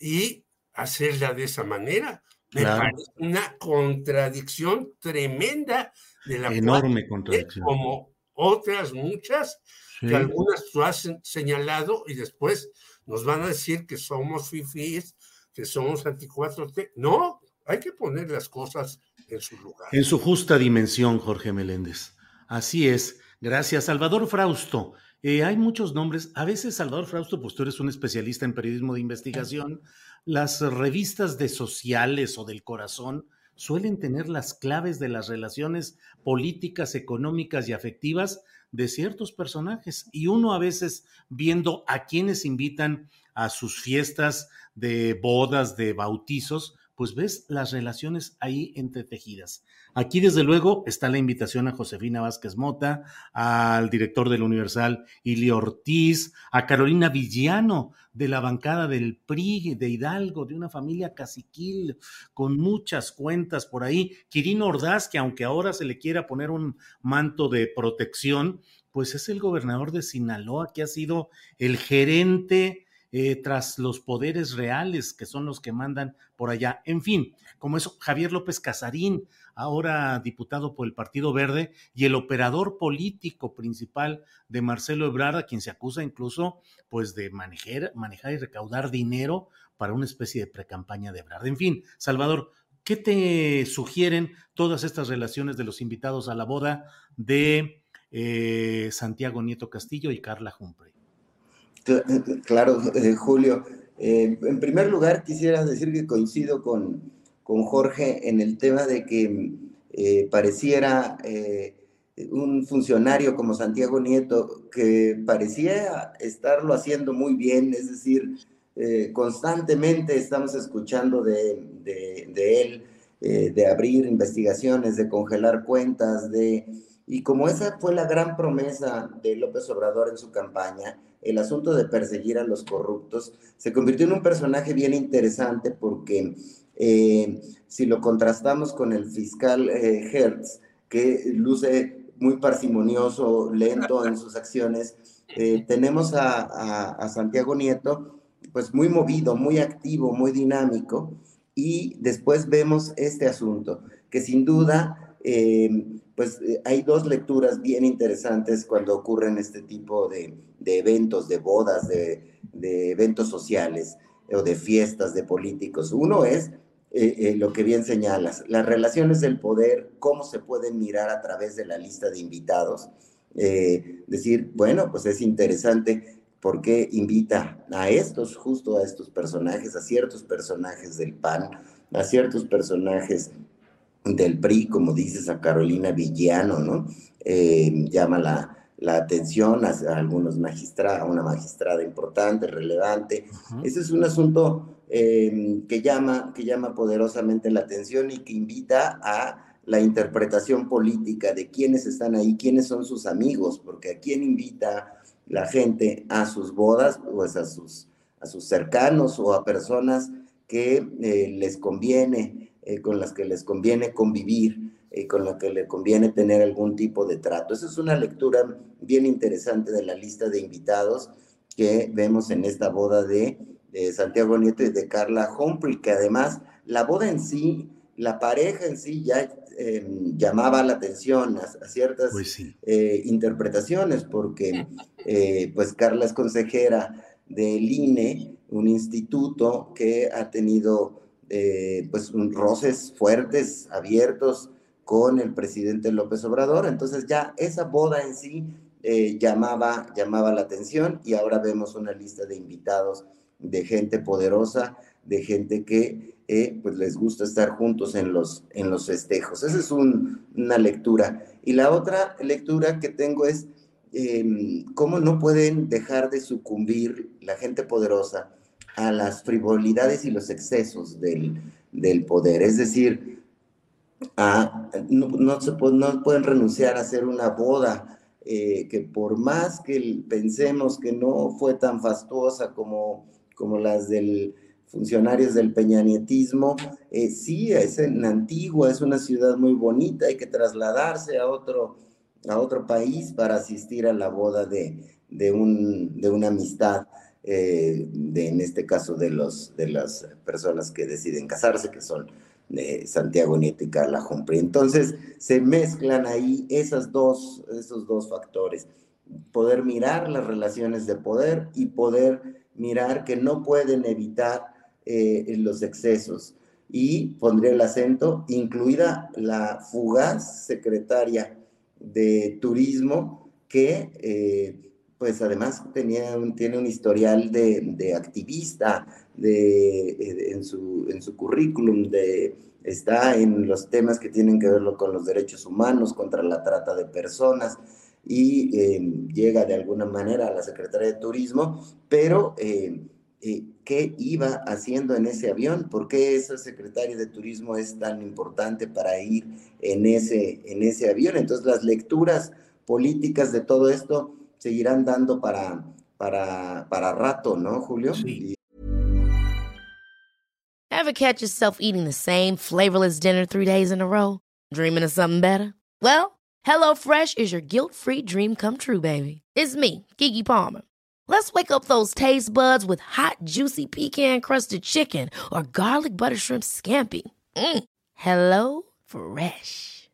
y 0.00 0.44
hacerla 0.72 1.34
de 1.34 1.44
esa 1.44 1.62
manera. 1.62 2.24
Me 2.50 2.62
Claro. 2.62 2.80
parece 2.82 3.10
una 3.16 3.56
contradicción 3.58 4.94
tremenda 4.98 5.92
de 6.24 6.38
la 6.38 6.48
Enorme 6.48 7.06
cual, 7.06 7.08
contradicción. 7.08 7.64
como 7.64 8.14
otras 8.32 8.92
muchas, 8.92 9.60
Sí. 10.00 10.06
que 10.06 10.16
algunas 10.16 10.64
tú 10.72 10.82
has 10.82 11.10
señalado 11.22 12.04
y 12.06 12.14
después 12.14 12.70
nos 13.06 13.24
van 13.24 13.42
a 13.42 13.48
decir 13.48 13.86
que 13.86 13.96
somos 13.96 14.50
fifís, 14.50 15.16
que 15.52 15.64
somos 15.64 16.06
anti 16.06 16.28
4T. 16.28 16.92
No, 16.96 17.40
hay 17.66 17.80
que 17.80 17.92
poner 17.92 18.30
las 18.30 18.48
cosas 18.48 19.00
en 19.28 19.40
su 19.40 19.56
lugar. 19.56 19.88
En 19.92 20.04
su 20.04 20.18
justa 20.18 20.58
dimensión, 20.58 21.18
Jorge 21.18 21.52
Meléndez. 21.52 22.14
Así 22.46 22.88
es. 22.88 23.20
Gracias, 23.40 23.84
Salvador 23.84 24.26
Frausto. 24.26 24.94
Eh, 25.22 25.44
hay 25.44 25.56
muchos 25.56 25.94
nombres. 25.94 26.30
A 26.34 26.44
veces, 26.44 26.76
Salvador 26.76 27.06
Frausto, 27.06 27.40
pues 27.40 27.54
tú 27.54 27.62
eres 27.62 27.80
un 27.80 27.88
especialista 27.88 28.44
en 28.44 28.54
periodismo 28.54 28.94
de 28.94 29.00
investigación. 29.00 29.82
Las 30.24 30.60
revistas 30.60 31.38
de 31.38 31.48
sociales 31.48 32.38
o 32.38 32.44
del 32.44 32.62
corazón 32.62 33.26
suelen 33.54 33.98
tener 33.98 34.28
las 34.28 34.54
claves 34.54 34.98
de 34.98 35.08
las 35.08 35.28
relaciones 35.28 35.98
políticas, 36.22 36.94
económicas 36.94 37.68
y 37.68 37.72
afectivas 37.72 38.42
de 38.72 38.88
ciertos 38.88 39.32
personajes. 39.32 40.08
Y 40.12 40.26
uno 40.26 40.52
a 40.52 40.58
veces 40.58 41.04
viendo 41.28 41.84
a 41.86 42.06
quienes 42.06 42.44
invitan 42.44 43.10
a 43.34 43.50
sus 43.50 43.80
fiestas 43.80 44.48
de 44.74 45.14
bodas, 45.14 45.76
de 45.76 45.92
bautizos, 45.92 46.77
pues 46.98 47.14
ves 47.14 47.46
las 47.48 47.70
relaciones 47.70 48.36
ahí 48.40 48.72
entretejidas. 48.74 49.64
Aquí, 49.94 50.18
desde 50.18 50.42
luego, 50.42 50.82
está 50.84 51.08
la 51.08 51.18
invitación 51.18 51.68
a 51.68 51.76
Josefina 51.76 52.22
Vázquez 52.22 52.56
Mota, 52.56 53.04
al 53.32 53.88
director 53.88 54.28
del 54.28 54.42
Universal, 54.42 55.04
Ili 55.22 55.52
Ortiz, 55.52 56.32
a 56.50 56.66
Carolina 56.66 57.08
Villano, 57.08 57.92
de 58.12 58.26
la 58.26 58.40
bancada 58.40 58.88
del 58.88 59.16
PRI, 59.16 59.76
de 59.76 59.90
Hidalgo, 59.90 60.44
de 60.44 60.56
una 60.56 60.68
familia 60.68 61.14
caciquil, 61.14 61.98
con 62.34 62.58
muchas 62.58 63.12
cuentas 63.12 63.64
por 63.64 63.84
ahí. 63.84 64.16
Quirino 64.28 64.66
Ordaz, 64.66 65.06
que 65.06 65.18
aunque 65.18 65.44
ahora 65.44 65.72
se 65.72 65.84
le 65.84 65.98
quiera 65.98 66.26
poner 66.26 66.50
un 66.50 66.78
manto 67.00 67.48
de 67.48 67.68
protección, 67.68 68.60
pues 68.90 69.14
es 69.14 69.28
el 69.28 69.38
gobernador 69.38 69.92
de 69.92 70.02
Sinaloa, 70.02 70.72
que 70.74 70.82
ha 70.82 70.88
sido 70.88 71.30
el 71.58 71.76
gerente 71.76 72.87
eh, 73.10 73.36
tras 73.36 73.78
los 73.78 74.00
poderes 74.00 74.52
reales, 74.52 75.14
que 75.14 75.24
son 75.24 75.46
los 75.46 75.60
que 75.60 75.72
mandan 75.72 76.16
por 76.36 76.50
allá. 76.50 76.82
En 76.84 77.00
fin, 77.00 77.34
como 77.58 77.76
eso, 77.76 77.96
Javier 78.00 78.32
López 78.32 78.60
Casarín, 78.60 79.26
ahora 79.54 80.18
diputado 80.20 80.74
por 80.74 80.86
el 80.86 80.94
Partido 80.94 81.32
Verde, 81.32 81.72
y 81.94 82.04
el 82.04 82.14
operador 82.14 82.78
político 82.78 83.54
principal 83.54 84.24
de 84.48 84.62
Marcelo 84.62 85.06
Ebrard, 85.06 85.36
a 85.36 85.46
quien 85.46 85.60
se 85.60 85.70
acusa 85.70 86.02
incluso 86.02 86.60
pues 86.88 87.14
de 87.14 87.30
manejar, 87.30 87.92
manejar 87.94 88.32
y 88.32 88.38
recaudar 88.38 88.90
dinero 88.90 89.48
para 89.76 89.94
una 89.94 90.04
especie 90.04 90.44
de 90.44 90.50
precampaña 90.50 91.12
de 91.12 91.20
Ebrard. 91.20 91.46
En 91.46 91.56
fin, 91.56 91.84
Salvador, 91.96 92.52
¿qué 92.84 92.96
te 92.96 93.64
sugieren 93.64 94.32
todas 94.54 94.84
estas 94.84 95.08
relaciones 95.08 95.56
de 95.56 95.64
los 95.64 95.80
invitados 95.80 96.28
a 96.28 96.34
la 96.34 96.44
boda 96.44 96.84
de 97.16 97.82
eh, 98.10 98.90
Santiago 98.92 99.42
Nieto 99.42 99.70
Castillo 99.70 100.10
y 100.10 100.20
Carla 100.20 100.54
Humphrey? 100.58 100.97
Claro, 102.44 102.80
eh, 102.94 103.14
Julio. 103.14 103.64
Eh, 103.98 104.38
en 104.42 104.60
primer 104.60 104.88
lugar, 104.88 105.24
quisiera 105.24 105.64
decir 105.64 105.92
que 105.92 106.06
coincido 106.06 106.62
con, 106.62 107.02
con 107.42 107.64
Jorge 107.64 108.28
en 108.28 108.40
el 108.40 108.58
tema 108.58 108.86
de 108.86 109.04
que 109.06 109.52
eh, 109.90 110.28
pareciera 110.30 111.18
eh, 111.24 111.74
un 112.30 112.66
funcionario 112.66 113.34
como 113.34 113.54
Santiago 113.54 113.98
Nieto 114.00 114.68
que 114.70 115.20
parecía 115.26 116.12
estarlo 116.20 116.74
haciendo 116.74 117.12
muy 117.12 117.34
bien, 117.34 117.74
es 117.74 117.88
decir, 117.90 118.36
eh, 118.76 119.10
constantemente 119.12 120.16
estamos 120.16 120.54
escuchando 120.54 121.22
de, 121.22 121.60
de, 121.82 122.28
de 122.32 122.62
él, 122.62 122.84
de 123.20 123.66
abrir 123.66 124.06
investigaciones, 124.06 124.96
de 124.96 125.08
congelar 125.08 125.64
cuentas, 125.64 126.30
de... 126.30 126.66
Y 127.04 127.24
como 127.24 127.48
esa 127.48 127.76
fue 127.80 127.92
la 127.92 128.06
gran 128.06 128.36
promesa 128.36 129.10
de 129.24 129.34
López 129.34 129.68
Obrador 129.70 130.08
en 130.10 130.18
su 130.18 130.30
campaña, 130.30 131.00
el 131.22 131.38
asunto 131.38 131.74
de 131.74 131.84
perseguir 131.84 132.38
a 132.38 132.44
los 132.44 132.64
corruptos, 132.64 133.32
se 133.56 133.72
convirtió 133.72 134.06
en 134.06 134.12
un 134.12 134.22
personaje 134.22 134.72
bien 134.72 134.94
interesante 134.94 135.70
porque 135.70 136.36
eh, 136.76 137.40
si 137.66 137.86
lo 137.86 138.00
contrastamos 138.00 138.72
con 138.72 138.92
el 138.92 139.06
fiscal 139.06 139.68
eh, 139.68 140.10
Hertz, 140.12 140.60
que 140.88 141.32
luce 141.34 142.06
muy 142.18 142.38
parsimonioso, 142.38 143.52
lento 143.52 144.06
en 144.06 144.16
sus 144.16 144.36
acciones, 144.36 144.96
eh, 145.36 145.64
tenemos 145.66 146.14
a, 146.14 146.40
a, 146.40 146.90
a, 146.92 147.08
Santiago 147.08 147.54
Nieto, 147.54 148.18
pues 148.52 148.72
muy 148.72 148.88
movido, 148.88 149.36
muy 149.36 149.58
activo, 149.58 150.12
muy 150.12 150.32
dinámico, 150.32 151.12
y 151.54 151.96
después 152.00 152.48
vemos 152.48 152.92
este 152.96 153.26
asunto, 153.26 153.82
que 154.10 154.20
sin 154.20 154.44
duda 154.44 155.07
eh, 155.20 156.00
pues 156.18 156.40
eh, 156.42 156.60
hay 156.64 156.82
dos 156.82 157.06
lecturas 157.06 157.62
bien 157.62 157.84
interesantes 157.84 158.64
cuando 158.64 158.92
ocurren 158.92 159.38
este 159.38 159.62
tipo 159.62 160.08
de, 160.08 160.34
eventos, 160.64 161.28
de 161.28 161.38
bodas, 161.38 161.86
de, 161.86 162.40
eventos 162.90 163.28
sociales 163.28 163.96
o 164.32 164.42
de 164.42 164.56
fiestas 164.56 165.14
de 165.14 165.22
políticos. 165.22 165.92
Uno 165.92 166.24
es 166.24 166.50
eh, 166.90 167.14
eh, 167.18 167.36
lo 167.36 167.52
que 167.52 167.62
bien 167.62 167.84
señalas, 167.84 168.42
las 168.48 168.66
relaciones 168.66 169.20
del 169.20 169.38
poder, 169.38 169.92
cómo 170.00 170.24
se 170.24 170.40
pueden 170.40 170.80
mirar 170.80 171.08
a 171.08 171.20
través 171.20 171.54
de 171.54 171.66
la 171.66 171.78
lista 171.78 172.10
de 172.10 172.18
invitados. 172.18 172.90
Decir, 173.32 174.50
bueno, 174.56 174.90
pues 174.90 175.06
es 175.06 175.20
interesante 175.20 176.18
porque 176.40 176.88
invita 176.90 177.64
a 177.70 177.90
estos, 177.90 178.36
justo 178.36 178.78
a 178.78 178.82
estos 178.82 179.08
personajes, 179.08 179.76
a 179.76 179.82
ciertos 179.82 180.24
personajes 180.24 180.96
del 180.96 181.14
PAN, 181.14 181.50
a 181.92 182.02
ciertos 182.02 182.44
personajes 182.44 183.30
del 184.16 184.38
PRI, 184.38 184.66
como 184.68 184.92
dices, 184.92 185.28
a 185.28 185.40
Carolina 185.40 185.92
Villano, 185.92 186.58
¿no? 186.58 186.86
Eh, 187.24 187.86
llama 187.90 188.18
la, 188.18 188.56
la 188.78 188.96
atención 188.96 189.64
a, 189.64 189.70
a, 189.70 189.96
algunos 189.96 190.38
magistrados, 190.38 191.00
a 191.00 191.04
una 191.04 191.22
magistrada 191.22 191.82
importante, 191.82 192.46
relevante. 192.46 193.26
Uh 193.28 193.56
-huh. 193.56 193.66
Ese 193.66 193.80
es 193.80 193.90
un 193.90 194.04
asunto 194.04 194.78
eh, 194.88 195.62
que, 195.68 195.82
llama, 195.82 196.32
que 196.34 196.44
llama 196.44 196.74
poderosamente 196.74 197.50
la 197.50 197.60
atención 197.60 198.10
y 198.10 198.18
que 198.18 198.32
invita 198.32 198.98
a 199.02 199.44
la 199.66 199.80
interpretación 199.80 200.68
política 200.68 201.34
de 201.34 201.50
quiénes 201.50 201.84
están 201.84 202.14
ahí, 202.14 202.36
quiénes 202.38 202.68
son 202.68 202.86
sus 202.86 203.04
amigos, 203.04 203.58
porque 203.58 203.90
a 203.90 203.98
quién 204.00 204.22
invita 204.22 204.94
la 205.26 205.46
gente 205.46 206.06
a 206.08 206.24
sus 206.24 206.54
bodas, 206.54 206.98
pues 207.12 207.36
a 207.36 207.44
sus, 207.44 207.86
a 208.20 208.26
sus 208.26 208.44
cercanos 208.44 209.18
o 209.18 209.34
a 209.34 209.44
personas 209.44 210.10
que 210.46 210.80
les 211.38 211.58
conviene, 211.58 212.47
con 212.82 213.00
las 213.00 213.12
que 213.12 213.24
les 213.24 213.44
conviene 213.44 213.92
convivir, 213.92 214.72
con 215.08 215.24
las 215.24 215.36
que 215.36 215.50
les 215.50 215.66
conviene 215.66 216.10
tener 216.10 216.42
algún 216.42 216.76
tipo 216.76 217.06
de 217.06 217.16
trato. 217.16 217.54
Esa 217.54 217.66
es 217.66 217.78
una 217.78 217.96
lectura 217.96 218.58
bien 218.80 219.06
interesante 219.06 219.72
de 219.72 219.82
la 219.82 219.94
lista 219.94 220.28
de 220.28 220.40
invitados 220.40 221.10
que 221.58 221.90
vemos 221.92 222.30
en 222.30 222.44
esta 222.44 222.68
boda 222.68 223.02
de, 223.02 223.36
Santiago 223.92 224.38
Nieto 224.38 224.62
y 224.62 224.70
de 224.70 224.88
Carla 224.88 225.28
Humphrey, 225.36 225.80
que 225.80 225.90
además 225.90 226.40
la 226.64 226.84
boda 226.84 227.08
en 227.08 227.20
sí, 227.20 227.68
la 227.96 228.18
pareja 228.18 228.66
en 228.66 228.76
sí 228.76 229.04
ya 229.04 229.32
em, 229.56 230.16
llamaba 230.16 230.62
la 230.62 230.74
atención 230.74 231.38
a, 231.38 231.66
ciertas 231.66 232.10
pues 232.12 232.40
eh, 232.62 233.02
interpretaciones, 233.04 234.04
porque 234.04 234.66
eh, 235.04 235.52
pues 235.54 235.74
Carla 235.74 236.06
es 236.06 236.12
consejera 236.12 237.04
del 237.28 237.70
INE, 237.70 238.36
un 238.50 238.68
instituto 238.68 239.72
que 239.74 240.10
ha 240.12 240.30
tenido 240.30 241.02
eh, 241.30 241.88
pues 241.90 242.12
roces 242.12 242.94
fuertes, 242.96 243.68
abiertos 243.70 244.50
con 244.84 245.20
el 245.20 245.34
presidente 245.34 245.92
López 245.92 246.24
Obrador. 246.24 246.66
Entonces 246.66 247.06
ya 247.06 247.34
esa 247.36 247.64
boda 247.64 248.02
en 248.02 248.14
sí 248.14 248.46
eh, 248.82 249.18
llamaba, 249.18 249.86
llamaba 249.94 250.32
la 250.32 250.42
atención 250.42 251.00
y 251.04 251.14
ahora 251.14 251.38
vemos 251.38 251.74
una 251.74 251.92
lista 251.92 252.24
de 252.24 252.36
invitados 252.36 253.04
de 253.38 253.64
gente 253.64 253.98
poderosa, 253.98 254.76
de 255.04 255.22
gente 255.22 255.64
que 255.64 256.16
eh, 256.26 256.58
pues 256.62 256.76
les 256.76 256.96
gusta 256.96 257.24
estar 257.24 257.50
juntos 257.50 257.94
en 257.94 258.12
los, 258.12 258.44
en 258.50 258.70
los 258.70 258.86
festejos. 258.86 259.42
Esa 259.42 259.58
es 259.58 259.70
una 259.70 260.58
lectura. 260.58 261.24
Y 261.44 261.52
la 261.52 261.70
otra 261.70 262.16
lectura 262.20 262.80
que 262.80 262.88
tengo 262.88 263.26
es 263.26 263.46
em, 263.92 264.64
cómo 264.74 265.00
no 265.00 265.18
pueden 265.18 265.68
dejar 265.68 266.10
de 266.10 266.20
sucumbir 266.20 267.10
la 267.20 267.36
gente 267.36 267.62
poderosa 267.62 268.30
a 268.78 268.92
las 268.92 269.24
frivolidades 269.24 270.04
y 270.04 270.10
los 270.12 270.30
excesos 270.30 271.00
del, 271.00 271.42
del 271.72 272.04
poder. 272.04 272.42
Es 272.42 272.56
decir, 272.56 273.24
no, 274.88 275.40
se 275.40 275.50
no 275.50 276.02
pueden 276.02 276.22
renunciar 276.22 276.76
a 276.76 276.82
hacer 276.82 277.04
una 277.04 277.30
boda 277.30 277.98
eh, 278.24 278.68
que 278.68 278.80
por 278.80 279.18
más 279.18 279.60
que 279.60 280.04
pensemos 280.08 280.78
que 280.78 280.92
no 280.92 281.30
fue 281.30 281.54
tan 281.54 281.80
fastuosa 281.80 282.54
como, 282.54 283.06
como 283.34 283.58
las 283.58 283.88
del 283.88 284.34
funcionarios 284.66 285.32
del 285.32 285.54
peñanietismo, 285.54 286.54
eh, 286.90 287.08
sí, 287.08 287.52
es 287.52 287.78
en 287.78 288.04
Antigua, 288.04 288.70
es 288.70 288.82
una 288.82 288.98
ciudad 288.98 289.38
muy 289.38 289.54
bonita, 289.54 290.06
hay 290.06 290.18
que 290.18 290.26
trasladarse 290.26 291.16
a 291.16 291.26
otro, 291.26 291.78
a 292.28 292.38
otro 292.38 292.66
país 292.66 293.12
para 293.14 293.36
asistir 293.36 293.86
a 293.86 293.94
la 293.94 294.08
boda 294.08 294.44
de, 294.44 294.78
de, 295.08 295.32
un, 295.32 295.98
de 295.98 296.10
una 296.10 296.28
amistad, 296.28 296.86
eh, 297.30 297.86
de, 297.92 298.28
en 298.28 298.40
este 298.40 298.64
caso 298.64 298.94
de, 298.94 299.10
los, 299.10 299.54
de 299.54 299.68
las 299.68 300.08
personas 300.24 300.70
que 300.70 300.86
deciden 300.86 301.26
casarse, 301.26 301.70
que 301.70 301.82
son 301.82 302.10
de 302.48 302.86
Santiago 302.86 303.36
Nieto 303.36 303.64
y 303.64 303.68
Carla 303.68 304.02
Humphrey. 304.02 304.38
Entonces 304.38 304.94
se 305.18 305.38
mezclan 305.38 306.06
ahí 306.06 306.46
esas 306.48 306.90
dos, 306.90 307.44
esos 307.52 307.86
dos 307.86 308.08
factores, 308.08 308.66
poder 309.30 309.62
mirar 309.62 310.08
las 310.08 310.26
relaciones 310.26 310.86
de 310.86 310.96
poder 310.96 311.50
y 311.54 311.66
poder 311.66 312.46
mirar 312.54 313.04
que 313.04 313.16
no 313.16 313.42
pueden 313.42 313.84
evitar 313.84 314.46
eh, 314.86 315.34
los 315.36 315.60
excesos. 315.60 316.34
Y 316.70 317.08
pondría 317.18 317.52
el 317.52 317.60
acento, 317.60 318.24
incluida 318.28 319.10
la 319.16 319.60
fugaz 319.70 320.46
secretaria 320.46 321.36
de 321.78 322.38
turismo 322.40 323.30
que... 323.48 324.66
Eh, 324.98 325.04
pues 325.08 325.22
además 325.22 325.62
tenía 325.72 326.16
tiene 326.36 326.58
un 326.58 326.66
historial 326.66 327.30
de, 327.30 327.94
activista 327.94 328.84
de, 329.16 330.32
en, 330.32 330.44
su, 330.44 330.86
en 330.90 331.00
su 331.02 331.16
currículum, 331.16 331.88
de, 331.88 332.36
está 332.64 333.16
en 333.16 333.46
los 333.46 333.70
temas 333.70 334.00
que 334.00 334.08
tienen 334.08 334.40
que 334.40 334.48
ver 334.48 334.62
con 334.76 334.92
los 334.92 335.06
derechos 335.06 335.46
humanos, 335.46 335.94
contra 335.94 336.22
la 336.22 336.42
trata 336.42 336.74
de 336.74 336.84
personas, 336.84 337.58
y 338.04 338.50
em, 338.58 339.08
llega 339.08 339.44
de 339.44 339.54
alguna 339.54 339.84
manera 339.84 340.28
a 340.28 340.34
la 340.34 340.42
Secretaría 340.42 340.88
de 340.88 341.00
Turismo, 341.00 341.62
pero 341.88 342.34
eh, 342.38 342.80
¿qué 343.64 343.94
iba 343.98 344.42
haciendo 344.46 344.96
en 344.96 345.06
ese 345.06 345.30
avión? 345.30 345.68
¿Por 345.68 345.86
qué 345.86 346.16
esa 346.16 346.36
Secretaria 346.38 346.96
de 346.96 347.06
Turismo 347.06 347.56
es 347.56 347.78
tan 347.78 348.02
importante 348.02 348.66
para 348.66 349.00
ir 349.00 349.26
en 349.60 349.86
ese, 349.86 350.40
en 350.46 350.62
ese 350.62 350.90
avión? 350.90 351.16
Entonces 351.16 351.46
las 351.46 351.62
lecturas 351.62 352.32
políticas 352.66 353.30
de 353.32 353.40
todo 353.40 353.68
esto 353.68 354.17
seguirán 354.38 354.84
dando 354.84 355.20
para, 355.20 355.64
para, 355.96 356.66
para 356.68 356.94
rato, 356.94 357.36
¿no, 357.36 357.60
Julio? 357.60 357.94
Sí. 357.94 358.34
Ever 360.70 360.92
catch 360.92 361.20
yourself 361.22 361.58
eating 361.60 361.84
the 361.84 361.92
same 361.92 362.36
flavorless 362.36 363.00
dinner 363.00 363.26
three 363.26 363.44
days 363.44 363.72
in 363.72 363.80
a 363.80 363.86
row? 363.86 364.20
Dreaming 364.54 364.84
of 364.84 364.92
something 364.92 365.20
better? 365.20 365.54
Well, 365.82 366.18
HelloFresh 366.46 367.18
is 367.18 367.32
your 367.32 367.40
guilt-free 367.40 368.02
dream 368.02 368.36
come 368.36 368.56
true, 368.56 368.80
baby. 368.80 369.22
It's 369.34 369.56
me, 369.56 369.86
Kiki 369.96 370.22
Palmer. 370.22 370.62
Let's 371.08 371.32
wake 371.32 371.50
up 371.50 371.64
those 371.64 371.94
taste 371.94 372.32
buds 372.32 372.64
with 372.64 372.80
hot, 372.80 373.16
juicy 373.24 373.66
pecan-crusted 373.66 374.62
chicken 374.62 375.10
or 375.32 375.42
garlic 375.42 375.96
butter 375.96 376.16
shrimp 376.16 376.44
scampi. 376.44 377.02
Mm. 377.36 377.64
Hello 377.94 378.62
Fresh. 378.84 379.77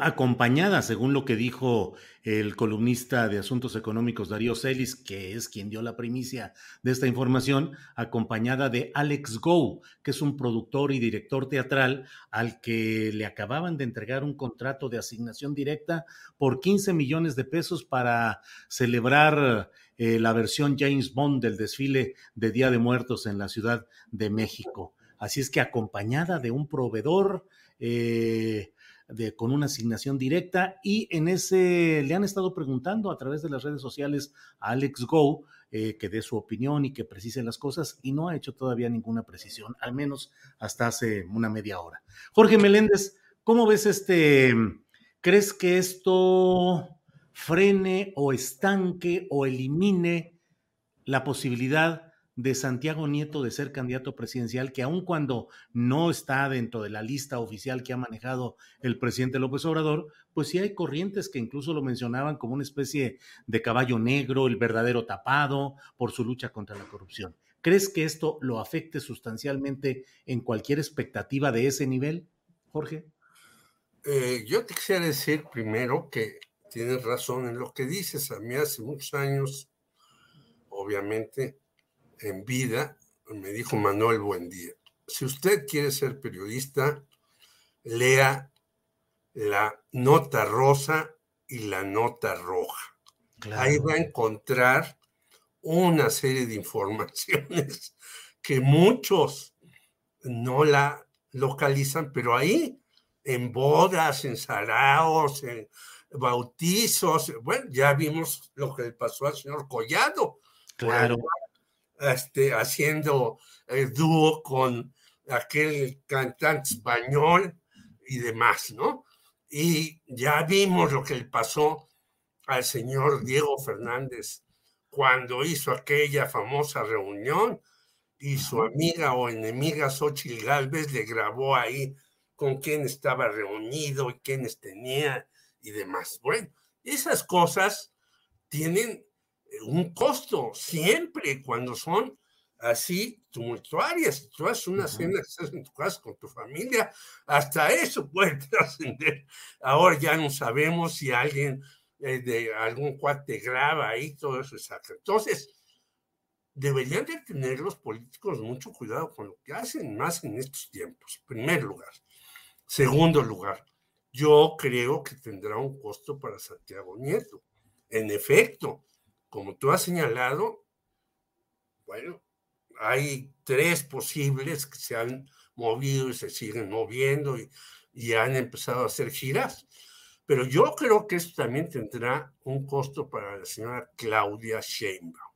acompañada, 0.00 0.82
según 0.82 1.12
lo 1.12 1.24
que 1.24 1.34
dijo 1.34 1.94
el 2.22 2.54
columnista 2.54 3.28
de 3.28 3.38
Asuntos 3.38 3.74
Económicos 3.74 4.28
Darío 4.28 4.54
Celis, 4.54 4.94
que 4.94 5.34
es 5.34 5.48
quien 5.48 5.68
dio 5.68 5.82
la 5.82 5.96
primicia 5.96 6.54
de 6.82 6.92
esta 6.92 7.08
información, 7.08 7.72
acompañada 7.96 8.68
de 8.68 8.92
Alex 8.94 9.38
Go, 9.38 9.80
que 10.02 10.12
es 10.12 10.22
un 10.22 10.36
productor 10.36 10.92
y 10.92 11.00
director 11.00 11.48
teatral 11.48 12.06
al 12.30 12.60
que 12.60 13.10
le 13.12 13.26
acababan 13.26 13.76
de 13.76 13.84
entregar 13.84 14.22
un 14.22 14.36
contrato 14.36 14.88
de 14.88 14.98
asignación 14.98 15.54
directa 15.54 16.04
por 16.38 16.60
15 16.60 16.92
millones 16.92 17.34
de 17.34 17.44
pesos 17.44 17.84
para 17.84 18.40
celebrar 18.68 19.70
eh, 19.96 20.20
la 20.20 20.32
versión 20.32 20.76
James 20.78 21.14
Bond 21.14 21.42
del 21.42 21.56
desfile 21.56 22.14
de 22.34 22.52
Día 22.52 22.70
de 22.70 22.78
Muertos 22.78 23.26
en 23.26 23.38
la 23.38 23.48
Ciudad 23.48 23.86
de 24.12 24.30
México. 24.30 24.94
Así 25.18 25.40
es 25.40 25.50
que 25.50 25.60
acompañada 25.60 26.38
de 26.38 26.50
un 26.50 26.68
proveedor, 26.68 27.46
eh, 27.78 28.73
con 29.36 29.52
una 29.52 29.66
asignación 29.66 30.18
directa 30.18 30.76
y 30.82 31.08
en 31.10 31.28
ese 31.28 32.02
le 32.06 32.14
han 32.14 32.24
estado 32.24 32.54
preguntando 32.54 33.10
a 33.10 33.18
través 33.18 33.42
de 33.42 33.50
las 33.50 33.62
redes 33.62 33.82
sociales 33.82 34.32
a 34.60 34.70
Alex 34.70 35.04
Go 35.04 35.44
eh, 35.70 35.98
que 35.98 36.08
dé 36.08 36.22
su 36.22 36.36
opinión 36.36 36.84
y 36.84 36.92
que 36.92 37.04
precise 37.04 37.42
las 37.42 37.58
cosas 37.58 37.98
y 38.00 38.12
no 38.12 38.28
ha 38.28 38.36
hecho 38.36 38.54
todavía 38.54 38.88
ninguna 38.88 39.24
precisión, 39.24 39.74
al 39.80 39.92
menos 39.92 40.32
hasta 40.58 40.86
hace 40.86 41.26
una 41.26 41.50
media 41.50 41.80
hora. 41.80 42.02
Jorge 42.32 42.58
Meléndez, 42.58 43.16
¿cómo 43.42 43.66
ves 43.66 43.84
este? 43.86 44.54
¿Crees 45.20 45.52
que 45.52 45.78
esto 45.78 46.88
frene 47.32 48.12
o 48.16 48.32
estanque 48.32 49.26
o 49.30 49.46
elimine 49.46 50.40
la 51.04 51.24
posibilidad 51.24 52.13
de 52.36 52.54
Santiago 52.54 53.06
Nieto 53.06 53.42
de 53.42 53.50
ser 53.50 53.72
candidato 53.72 54.16
presidencial, 54.16 54.72
que 54.72 54.82
aun 54.82 55.04
cuando 55.04 55.48
no 55.72 56.10
está 56.10 56.48
dentro 56.48 56.82
de 56.82 56.90
la 56.90 57.02
lista 57.02 57.38
oficial 57.38 57.82
que 57.82 57.92
ha 57.92 57.96
manejado 57.96 58.56
el 58.80 58.98
presidente 58.98 59.38
López 59.38 59.64
Obrador, 59.64 60.12
pues 60.32 60.48
sí 60.48 60.58
hay 60.58 60.74
corrientes 60.74 61.28
que 61.28 61.38
incluso 61.38 61.72
lo 61.72 61.82
mencionaban 61.82 62.36
como 62.36 62.54
una 62.54 62.64
especie 62.64 63.18
de 63.46 63.62
caballo 63.62 63.98
negro, 63.98 64.46
el 64.46 64.56
verdadero 64.56 65.06
tapado 65.06 65.74
por 65.96 66.12
su 66.12 66.24
lucha 66.24 66.50
contra 66.50 66.76
la 66.76 66.84
corrupción. 66.84 67.36
¿Crees 67.60 67.88
que 67.88 68.04
esto 68.04 68.38
lo 68.42 68.60
afecte 68.60 69.00
sustancialmente 69.00 70.04
en 70.26 70.40
cualquier 70.40 70.78
expectativa 70.78 71.50
de 71.50 71.66
ese 71.66 71.86
nivel, 71.86 72.28
Jorge? 72.70 73.06
Eh, 74.04 74.44
yo 74.46 74.66
te 74.66 74.74
quisiera 74.74 75.06
decir 75.06 75.44
primero 75.50 76.10
que 76.10 76.40
tienes 76.70 77.02
razón 77.02 77.48
en 77.48 77.58
lo 77.58 77.72
que 77.72 77.86
dices. 77.86 78.30
A 78.32 78.40
mí 78.40 78.54
hace 78.54 78.82
muchos 78.82 79.14
años, 79.14 79.70
obviamente, 80.68 81.58
en 82.20 82.44
vida 82.44 82.98
me 83.28 83.50
dijo 83.50 83.76
Manuel 83.76 84.20
Buendía, 84.20 84.72
si 85.06 85.24
usted 85.24 85.66
quiere 85.66 85.90
ser 85.90 86.20
periodista, 86.20 87.04
lea 87.82 88.50
la 89.34 89.82
nota 89.92 90.44
rosa 90.44 91.10
y 91.46 91.60
la 91.60 91.82
nota 91.82 92.34
roja. 92.34 92.96
Ahí 93.52 93.78
va 93.78 93.94
a 93.94 93.98
encontrar 93.98 94.98
una 95.60 96.10
serie 96.10 96.46
de 96.46 96.54
informaciones 96.54 97.96
que 98.42 98.60
muchos 98.60 99.54
no 100.22 100.64
la 100.64 101.06
localizan, 101.32 102.12
pero 102.12 102.36
ahí 102.36 102.80
en 103.24 103.52
bodas, 103.52 104.24
en 104.24 104.36
saraos, 104.36 105.42
en 105.42 105.68
bautizos, 106.10 107.32
bueno, 107.42 107.66
ya 107.70 107.92
vimos 107.94 108.52
lo 108.54 108.74
que 108.74 108.84
le 108.84 108.92
pasó 108.92 109.26
al 109.26 109.34
señor 109.34 109.66
Collado. 109.68 110.40
Claro. 110.76 111.16
Este, 112.00 112.52
haciendo 112.52 113.38
el 113.66 113.92
dúo 113.92 114.42
con 114.42 114.94
aquel 115.28 116.02
cantante 116.06 116.74
español 116.74 117.56
y 118.06 118.18
demás, 118.18 118.72
¿no? 118.72 119.04
Y 119.48 120.02
ya 120.06 120.42
vimos 120.42 120.92
lo 120.92 121.02
que 121.02 121.14
le 121.14 121.24
pasó 121.24 121.88
al 122.46 122.64
señor 122.64 123.24
Diego 123.24 123.56
Fernández 123.58 124.42
cuando 124.90 125.44
hizo 125.44 125.70
aquella 125.70 126.26
famosa 126.26 126.82
reunión 126.82 127.60
y 128.18 128.38
su 128.38 128.62
amiga 128.62 129.14
o 129.14 129.28
enemiga 129.28 129.90
Xochitl 129.90 130.44
Galvez 130.44 130.92
le 130.92 131.04
grabó 131.04 131.56
ahí 131.56 131.94
con 132.36 132.58
quién 132.58 132.82
estaba 132.82 133.28
reunido 133.28 134.10
y 134.10 134.18
quiénes 134.20 134.58
tenía 134.58 135.28
y 135.60 135.70
demás. 135.70 136.20
Bueno, 136.22 136.48
esas 136.82 137.24
cosas 137.24 137.92
tienen 138.48 138.90
eh, 138.90 139.06
un 139.62 139.92
costo 139.94 140.52
siempre 140.54 141.42
cuando 141.42 141.74
son 141.74 142.18
así 142.58 143.22
tumultuarias. 143.30 144.16
Si 144.16 144.28
tú 144.30 144.46
haces 144.48 144.68
una 144.68 144.88
cena 144.88 145.20
estás 145.20 145.52
en 145.52 145.62
tu 145.62 145.72
casa 145.72 146.00
con 146.00 146.16
tu 146.16 146.28
familia, 146.28 146.92
hasta 147.26 147.68
eso 147.72 148.08
puede 148.10 148.36
trascender. 148.50 149.26
Ahora 149.60 149.98
ya 149.98 150.16
no 150.16 150.30
sabemos 150.30 150.94
si 150.96 151.10
alguien 151.10 151.62
eh, 152.00 152.20
de 152.20 152.54
algún 152.54 152.98
cuate 152.98 153.38
graba 153.38 153.88
ahí, 153.88 154.16
todo 154.16 154.40
eso 154.40 154.56
es 154.56 154.70
Entonces, 154.90 155.48
deberían 156.54 157.04
de 157.04 157.18
tener 157.18 157.60
los 157.60 157.76
políticos 157.76 158.40
mucho 158.40 158.72
cuidado 158.72 159.10
con 159.10 159.26
lo 159.26 159.38
que 159.42 159.52
hacen 159.52 159.96
más 159.96 160.22
en 160.24 160.38
estos 160.38 160.70
tiempos, 160.70 161.18
en 161.18 161.26
primer 161.26 161.62
lugar. 161.62 161.92
Segundo 162.66 163.22
lugar, 163.22 163.64
yo 164.12 164.54
creo 164.56 165.02
que 165.02 165.16
tendrá 165.16 165.56
un 165.56 165.80
costo 165.80 166.18
para 166.18 166.38
Santiago 166.38 166.96
Nieto. 166.96 167.42
En 167.88 168.10
efecto, 168.10 168.84
como 169.34 169.56
tú 169.56 169.72
has 169.72 169.82
señalado, 169.82 170.64
bueno, 171.86 172.22
hay 172.78 173.34
tres 173.42 173.82
posibles 173.82 174.64
que 174.64 174.78
se 174.78 174.94
han 174.94 175.28
movido 175.56 176.08
y 176.08 176.14
se 176.14 176.30
siguen 176.30 176.70
moviendo 176.70 177.36
y, 177.36 178.12
han 178.12 178.36
empezado 178.36 178.84
a 178.84 178.86
hacer 178.86 179.10
giras. 179.10 179.66
Pero 180.24 180.44
yo 180.44 180.76
creo 180.76 181.08
que 181.08 181.16
esto 181.16 181.42
también 181.42 181.68
tendrá 181.68 182.32
un 182.44 182.64
costo 182.64 183.10
para 183.10 183.36
la 183.36 183.44
señora 183.44 183.90
Claudia 183.96 184.60
Sheinbaum. 184.60 185.34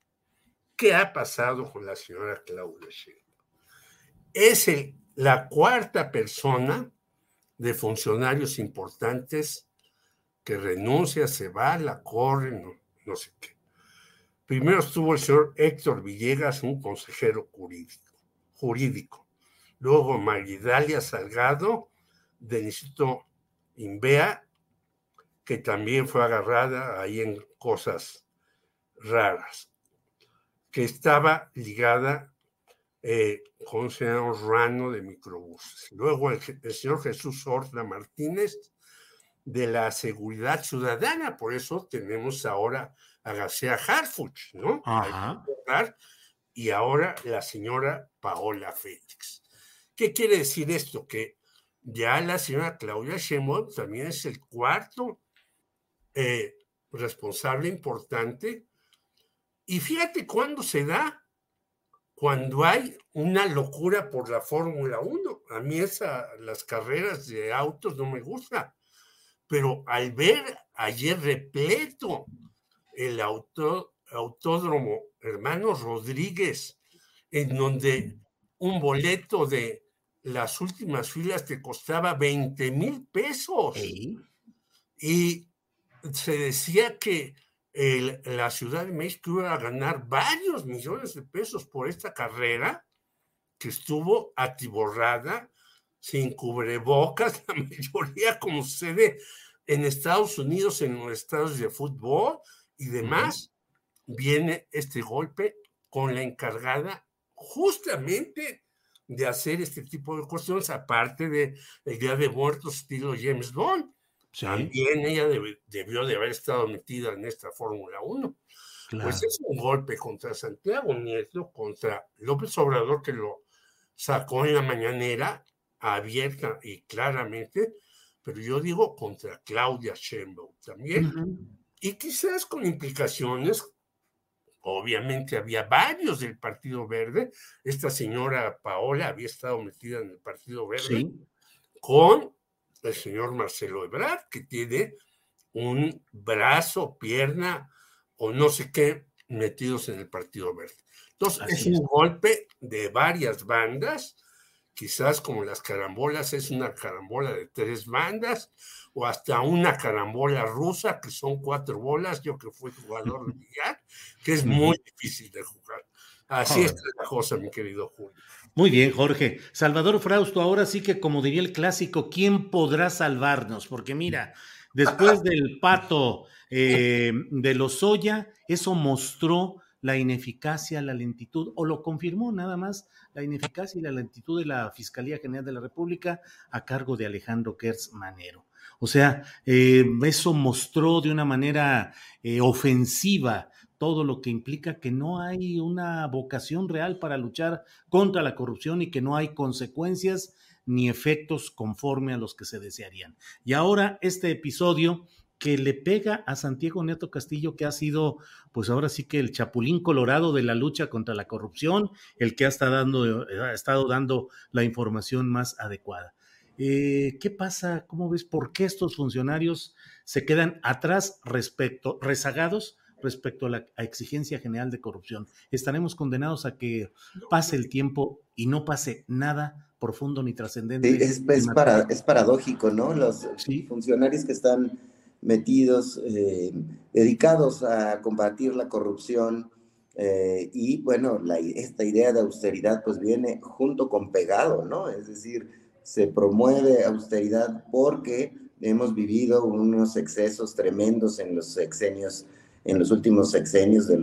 ¿Qué 0.76 0.94
ha 0.94 1.12
pasado 1.12 1.68
con 1.68 1.84
la 1.84 1.96
señora 1.96 2.40
Claudia 2.46 2.90
Sheinbaum? 2.90 3.48
Es 4.32 4.70
la 5.16 5.48
cuarta 5.48 6.12
persona 6.12 6.88
de 7.56 7.74
funcionarios 7.74 8.60
importantes 8.60 9.68
que 10.44 10.56
renuncia, 10.56 11.26
se 11.26 11.48
va, 11.48 11.76
la 11.78 12.00
corre, 12.00 12.52
no, 12.52 12.80
no 13.04 13.16
sé 13.16 13.32
qué. 13.40 13.57
Primero 14.48 14.78
estuvo 14.78 15.12
el 15.12 15.18
señor 15.18 15.52
Héctor 15.56 16.02
Villegas, 16.02 16.62
un 16.62 16.80
consejero 16.80 17.50
jurídico. 17.52 18.16
jurídico. 18.54 19.28
Luego 19.78 20.16
Maridalia 20.16 21.02
Salgado, 21.02 21.90
del 22.38 22.64
Instituto 22.64 23.26
Inbea, 23.76 24.48
que 25.44 25.58
también 25.58 26.08
fue 26.08 26.24
agarrada 26.24 26.98
ahí 26.98 27.20
en 27.20 27.44
cosas 27.58 28.26
raras, 28.96 29.70
que 30.70 30.84
estaba 30.84 31.50
ligada 31.54 32.32
eh, 33.02 33.42
con 33.66 33.84
el 33.84 33.90
señor 33.90 34.42
Rano 34.48 34.90
de 34.90 35.02
microbuses. 35.02 35.92
Luego 35.92 36.30
el, 36.30 36.40
señor 36.40 37.02
Jesús 37.02 37.46
Horta 37.46 37.84
Martínez 37.84 38.72
de 39.44 39.66
la 39.66 39.90
Seguridad 39.90 40.64
Ciudadana, 40.64 41.36
por 41.36 41.52
eso 41.52 41.86
tenemos 41.90 42.46
ahora 42.46 42.94
a 43.24 43.32
García 43.32 43.74
Harfuch, 43.74 44.54
¿no? 44.54 44.82
Y 46.52 46.70
ahora 46.70 47.14
la 47.24 47.42
señora 47.42 48.10
Paola 48.20 48.72
Félix. 48.72 49.42
¿Qué 49.94 50.12
quiere 50.12 50.38
decir 50.38 50.70
esto? 50.70 51.06
Que 51.06 51.38
ya 51.82 52.20
la 52.20 52.38
señora 52.38 52.76
Claudia 52.76 53.16
Sheinbaum 53.16 53.70
también 53.74 54.08
es 54.08 54.24
el 54.26 54.40
cuarto 54.40 55.20
eh, 56.14 56.56
responsable 56.92 57.68
importante. 57.68 58.66
Y 59.66 59.80
fíjate 59.80 60.26
cuándo 60.26 60.62
se 60.62 60.84
da, 60.84 61.24
cuando 62.14 62.64
hay 62.64 62.96
una 63.12 63.46
locura 63.46 64.10
por 64.10 64.28
la 64.28 64.40
Fórmula 64.40 65.00
1. 65.00 65.42
A 65.50 65.60
mí 65.60 65.78
esa, 65.78 66.28
las 66.40 66.64
carreras 66.64 67.26
de 67.28 67.52
autos 67.52 67.96
no 67.96 68.06
me 68.06 68.20
gustan, 68.20 68.72
pero 69.46 69.84
al 69.86 70.12
ver 70.12 70.58
ayer 70.74 71.20
repleto 71.20 72.26
el 72.98 73.20
autódromo 73.20 75.02
Hermanos 75.20 75.82
Rodríguez, 75.82 76.80
en 77.30 77.56
donde 77.56 78.18
un 78.58 78.80
boleto 78.80 79.46
de 79.46 79.84
las 80.22 80.60
últimas 80.60 81.08
filas 81.08 81.44
te 81.44 81.62
costaba 81.62 82.14
20 82.14 82.72
mil 82.72 83.06
pesos. 83.06 83.76
Y 85.00 85.48
se 86.12 86.38
decía 86.38 86.98
que 86.98 87.36
la 88.24 88.50
Ciudad 88.50 88.84
de 88.84 88.92
México 88.92 89.30
iba 89.30 89.52
a 89.52 89.58
ganar 89.58 90.08
varios 90.08 90.66
millones 90.66 91.14
de 91.14 91.22
pesos 91.22 91.66
por 91.66 91.88
esta 91.88 92.12
carrera 92.12 92.84
que 93.58 93.68
estuvo 93.68 94.32
atiborrada, 94.34 95.52
sin 96.00 96.32
cubrebocas, 96.32 97.44
la 97.46 97.54
mayoría 97.94 98.40
como 98.40 98.64
sucede 98.64 99.18
en 99.68 99.84
Estados 99.84 100.36
Unidos, 100.38 100.82
en 100.82 100.98
los 100.98 101.12
estados 101.12 101.58
de 101.58 101.70
fútbol, 101.70 102.40
y 102.78 102.86
demás, 102.86 103.52
viene 104.06 104.68
este 104.70 105.02
golpe 105.02 105.56
con 105.90 106.14
la 106.14 106.22
encargada 106.22 107.06
justamente 107.34 108.64
de 109.06 109.26
hacer 109.26 109.60
este 109.60 109.82
tipo 109.82 110.16
de 110.16 110.26
cuestiones, 110.26 110.70
aparte 110.70 111.28
de 111.28 111.58
el 111.84 111.98
Día 111.98 112.16
de 112.16 112.28
Muertos 112.28 112.76
estilo 112.76 113.14
James 113.18 113.52
Bond. 113.52 113.92
También 114.38 115.00
ella 115.00 115.26
debió 115.66 116.04
de 116.04 116.14
haber 116.14 116.30
estado 116.30 116.68
metida 116.68 117.12
en 117.12 117.24
esta 117.24 117.50
Fórmula 117.50 118.00
1. 118.02 118.36
Pues 118.90 119.22
es 119.22 119.38
un 119.42 119.56
golpe 119.58 119.96
contra 119.96 120.32
Santiago 120.32 120.94
Nieto, 120.94 121.50
contra 121.50 122.06
López 122.18 122.56
Obrador, 122.58 123.02
que 123.02 123.12
lo 123.12 123.42
sacó 123.94 124.46
en 124.46 124.54
la 124.54 124.62
mañanera 124.62 125.44
abierta 125.80 126.58
y 126.62 126.82
claramente, 126.82 127.74
pero 128.22 128.40
yo 128.40 128.60
digo 128.60 128.94
contra 128.94 129.40
Claudia 129.44 129.94
Sheinbaum 129.94 130.54
también 130.64 131.57
y 131.80 131.94
quizás 131.94 132.46
con 132.46 132.64
implicaciones. 132.64 133.64
Obviamente 134.60 135.36
había 135.36 135.62
varios 135.64 136.20
del 136.20 136.38
Partido 136.38 136.86
Verde. 136.86 137.30
Esta 137.64 137.90
señora 137.90 138.58
Paola 138.60 139.08
había 139.08 139.26
estado 139.26 139.62
metida 139.62 140.00
en 140.00 140.10
el 140.10 140.18
Partido 140.18 140.66
Verde 140.66 141.10
con 141.80 142.34
el 142.82 142.94
señor 142.94 143.32
Marcelo 143.32 143.84
Ebrard, 143.84 144.28
que 144.30 144.42
tiene 144.42 144.94
un 145.52 146.04
brazo, 146.12 146.98
pierna 146.98 147.72
o 148.16 148.32
no 148.32 148.48
sé 148.48 148.70
qué 148.72 149.06
metidos 149.28 149.88
en 149.88 150.00
el 150.00 150.08
Partido 150.08 150.54
Verde. 150.54 150.74
Entonces, 151.12 151.48
es 151.48 151.66
un 151.66 151.84
golpe 151.84 152.46
de 152.60 152.88
varias 152.88 153.44
bandas, 153.44 154.16
quizás 154.78 155.20
como 155.20 155.42
las 155.42 155.60
carambolas, 155.60 156.32
es 156.34 156.52
una 156.52 156.72
carambola 156.72 157.32
de 157.32 157.46
tres 157.46 157.86
bandas, 157.86 158.52
o 158.94 159.06
hasta 159.06 159.40
una 159.40 159.76
carambola 159.76 160.46
rusa, 160.46 161.00
que 161.00 161.10
son 161.10 161.42
cuatro 161.42 161.80
bolas, 161.80 162.22
yo 162.22 162.38
que 162.38 162.52
fui 162.52 162.70
jugador 162.70 163.26
de 163.26 163.32
billar, 163.40 163.82
que 164.22 164.34
es 164.34 164.46
muy 164.46 164.80
difícil 164.84 165.32
de 165.32 165.42
jugar. 165.42 165.84
Así 166.28 166.60
es 166.60 166.76
la 166.96 167.04
cosa, 167.04 167.36
mi 167.38 167.50
querido 167.50 167.88
Julio. 167.96 168.12
Muy 168.54 168.70
bien, 168.70 168.92
Jorge. 168.92 169.40
Salvador 169.50 169.98
Frausto, 169.98 170.40
ahora 170.40 170.64
sí 170.64 170.80
que 170.80 171.00
como 171.00 171.22
diría 171.22 171.40
el 171.40 171.52
clásico, 171.52 172.08
¿quién 172.08 172.48
podrá 172.48 172.88
salvarnos? 172.88 173.66
Porque 173.66 173.96
mira, 173.96 174.32
después 174.74 175.24
del 175.24 175.58
pato 175.60 176.26
eh, 176.50 177.10
de 177.30 177.54
Lozoya, 177.54 178.30
eso 178.46 178.76
mostró 178.76 179.56
la 179.80 179.96
ineficacia, 179.96 180.82
la 180.82 180.94
lentitud, 180.94 181.52
o 181.56 181.64
lo 181.64 181.82
confirmó 181.82 182.32
nada 182.32 182.56
más, 182.56 182.88
la 183.14 183.22
ineficacia 183.22 183.78
y 183.78 183.82
la 183.82 183.92
lentitud 183.92 184.38
de 184.38 184.46
la 184.46 184.70
Fiscalía 184.70 185.18
General 185.18 185.44
de 185.44 185.52
la 185.52 185.60
República 185.60 186.20
a 186.50 186.64
cargo 186.64 186.96
de 186.96 187.06
Alejandro 187.06 187.56
Kertz 187.56 187.92
Manero. 187.92 188.46
O 188.80 188.86
sea, 188.86 189.22
eh, 189.44 189.84
eso 190.04 190.32
mostró 190.34 191.00
de 191.00 191.10
una 191.10 191.24
manera 191.24 191.92
eh, 192.22 192.40
ofensiva 192.40 193.50
todo 193.76 194.04
lo 194.04 194.20
que 194.20 194.30
implica 194.30 194.80
que 194.80 194.90
no 194.90 195.20
hay 195.20 195.60
una 195.60 196.06
vocación 196.08 196.68
real 196.68 196.98
para 196.98 197.16
luchar 197.16 197.64
contra 197.88 198.22
la 198.22 198.34
corrupción 198.34 198.82
y 198.82 198.90
que 198.90 199.00
no 199.00 199.16
hay 199.16 199.34
consecuencias 199.34 200.34
ni 200.66 200.88
efectos 200.88 201.50
conforme 201.50 202.12
a 202.12 202.18
los 202.18 202.34
que 202.34 202.44
se 202.44 202.58
desearían. 202.58 203.16
Y 203.44 203.54
ahora 203.54 203.98
este 204.02 204.30
episodio 204.30 205.06
que 205.38 205.56
le 205.56 205.74
pega 205.74 206.24
a 206.26 206.36
Santiago 206.36 206.82
Neto 206.82 207.10
Castillo, 207.10 207.56
que 207.56 207.64
ha 207.64 207.72
sido, 207.72 208.18
pues 208.52 208.70
ahora 208.70 208.88
sí 208.88 209.04
que 209.04 209.20
el 209.20 209.32
chapulín 209.32 209.82
colorado 209.82 210.32
de 210.32 210.42
la 210.42 210.54
lucha 210.54 210.88
contra 210.88 211.14
la 211.14 211.28
corrupción, 211.28 211.90
el 212.16 212.34
que 212.34 212.44
ha 212.44 212.48
estado 212.48 212.72
dando, 212.72 213.26
ha 213.42 213.52
estado 213.52 213.86
dando 213.86 214.28
la 214.50 214.64
información 214.64 215.28
más 215.28 215.58
adecuada. 215.60 216.14
Eh, 216.58 217.18
¿Qué 217.20 217.30
pasa? 217.30 217.84
¿Cómo 217.86 218.10
ves? 218.10 218.24
¿Por 218.24 218.52
qué 218.52 218.64
estos 218.64 218.96
funcionarios 218.96 219.76
se 220.04 220.24
quedan 220.24 220.58
atrás 220.64 221.20
respecto, 221.24 222.00
rezagados 222.02 222.76
respecto 223.00 223.46
a 223.46 223.50
la 223.50 223.66
exigencia 223.76 224.40
general 224.40 224.72
de 224.72 224.80
corrupción? 224.80 225.28
¿Estaremos 225.52 225.94
condenados 225.94 226.46
a 226.46 226.56
que 226.56 226.90
pase 227.30 227.54
el 227.54 227.68
tiempo 227.68 228.20
y 228.34 228.46
no 228.46 228.64
pase 228.64 229.04
nada 229.06 229.68
profundo 229.78 230.24
ni 230.24 230.32
trascendente? 230.32 230.88
es, 230.96 231.22
para, 231.54 231.82
es, 231.82 232.02
paradójico, 232.02 232.72
¿no? 232.72 232.92
Los 232.92 233.28
funcionarios 233.68 234.24
que 234.24 234.32
están 234.32 234.80
metidos, 235.20 236.00
eh, 236.04 236.52
dedicados 236.92 237.62
a 237.62 238.00
combatir 238.00 238.54
la 238.54 238.68
corrupción. 238.68 239.50
Eh, 239.94 240.50
y 240.52 240.78
bueno, 240.82 241.20
esta 241.54 241.84
idea 241.84 242.12
de 242.12 242.20
austeridad 242.20 242.82
pues 242.84 243.00
viene 243.00 243.40
junto 243.42 243.88
con 243.88 244.12
pegado, 244.12 244.64
¿no? 244.64 244.88
Es 244.88 245.08
decir, 245.08 245.50
se 245.82 246.06
promueve 246.06 246.84
austeridad 246.84 247.64
porque 247.72 248.32
hemos 248.60 248.94
vivido 248.94 249.44
unos 249.44 249.96
excesos 249.96 250.54
tremendos 250.54 251.18
en 251.18 251.34
los 251.34 251.46
sexenios, 251.46 252.26
en 252.64 252.78
los 252.78 252.90
últimos 252.90 253.30
sexenios 253.30 253.88
de, 253.88 253.98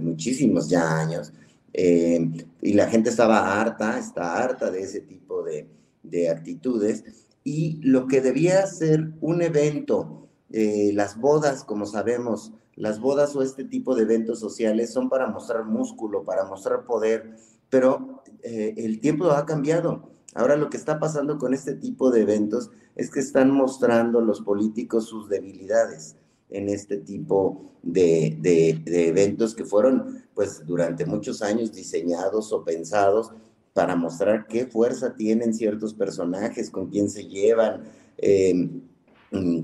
muchísimos 0.00 0.68
ya 0.68 1.00
años. 1.00 1.32
Eh, 1.72 2.46
y 2.62 2.72
la 2.72 2.88
gente 2.88 3.10
estaba 3.10 3.60
harta, 3.60 3.98
está 3.98 4.42
harta 4.42 4.70
de 4.70 4.82
ese 4.82 5.00
tipo 5.00 5.42
de, 5.42 5.66
de 6.02 6.28
actitudes. 6.28 7.04
Y 7.42 7.80
lo 7.82 8.06
que 8.06 8.20
debía 8.20 8.66
ser 8.66 9.12
un 9.20 9.42
evento 9.42 10.25
eh, 10.50 10.90
las 10.94 11.18
bodas, 11.18 11.64
como 11.64 11.86
sabemos, 11.86 12.52
las 12.74 13.00
bodas 13.00 13.34
o 13.34 13.42
este 13.42 13.64
tipo 13.64 13.94
de 13.94 14.02
eventos 14.02 14.38
sociales 14.38 14.92
son 14.92 15.08
para 15.08 15.26
mostrar 15.26 15.64
músculo, 15.64 16.24
para 16.24 16.44
mostrar 16.44 16.84
poder, 16.84 17.36
pero 17.70 18.22
eh, 18.42 18.74
el 18.76 19.00
tiempo 19.00 19.26
ha 19.30 19.46
cambiado. 19.46 20.10
Ahora 20.34 20.56
lo 20.56 20.68
que 20.68 20.76
está 20.76 21.00
pasando 21.00 21.38
con 21.38 21.54
este 21.54 21.74
tipo 21.74 22.10
de 22.10 22.22
eventos 22.22 22.70
es 22.94 23.10
que 23.10 23.20
están 23.20 23.50
mostrando 23.50 24.20
los 24.20 24.42
políticos 24.42 25.06
sus 25.06 25.28
debilidades 25.28 26.16
en 26.50 26.68
este 26.68 26.98
tipo 26.98 27.72
de, 27.82 28.36
de, 28.40 29.08
eventos 29.08 29.54
que 29.54 29.64
fueron, 29.64 30.24
pues, 30.34 30.64
durante 30.66 31.06
muchos 31.06 31.42
años 31.42 31.72
diseñados 31.72 32.52
o 32.52 32.64
pensados 32.64 33.32
para 33.72 33.96
mostrar 33.96 34.46
qué 34.46 34.66
fuerza 34.66 35.14
tienen 35.16 35.54
ciertos 35.54 35.92
personajes, 35.94 36.70
con 36.70 36.88
quién 36.88 37.10
se 37.10 37.24
llevan, 37.24 37.82
Mm, 38.22 38.85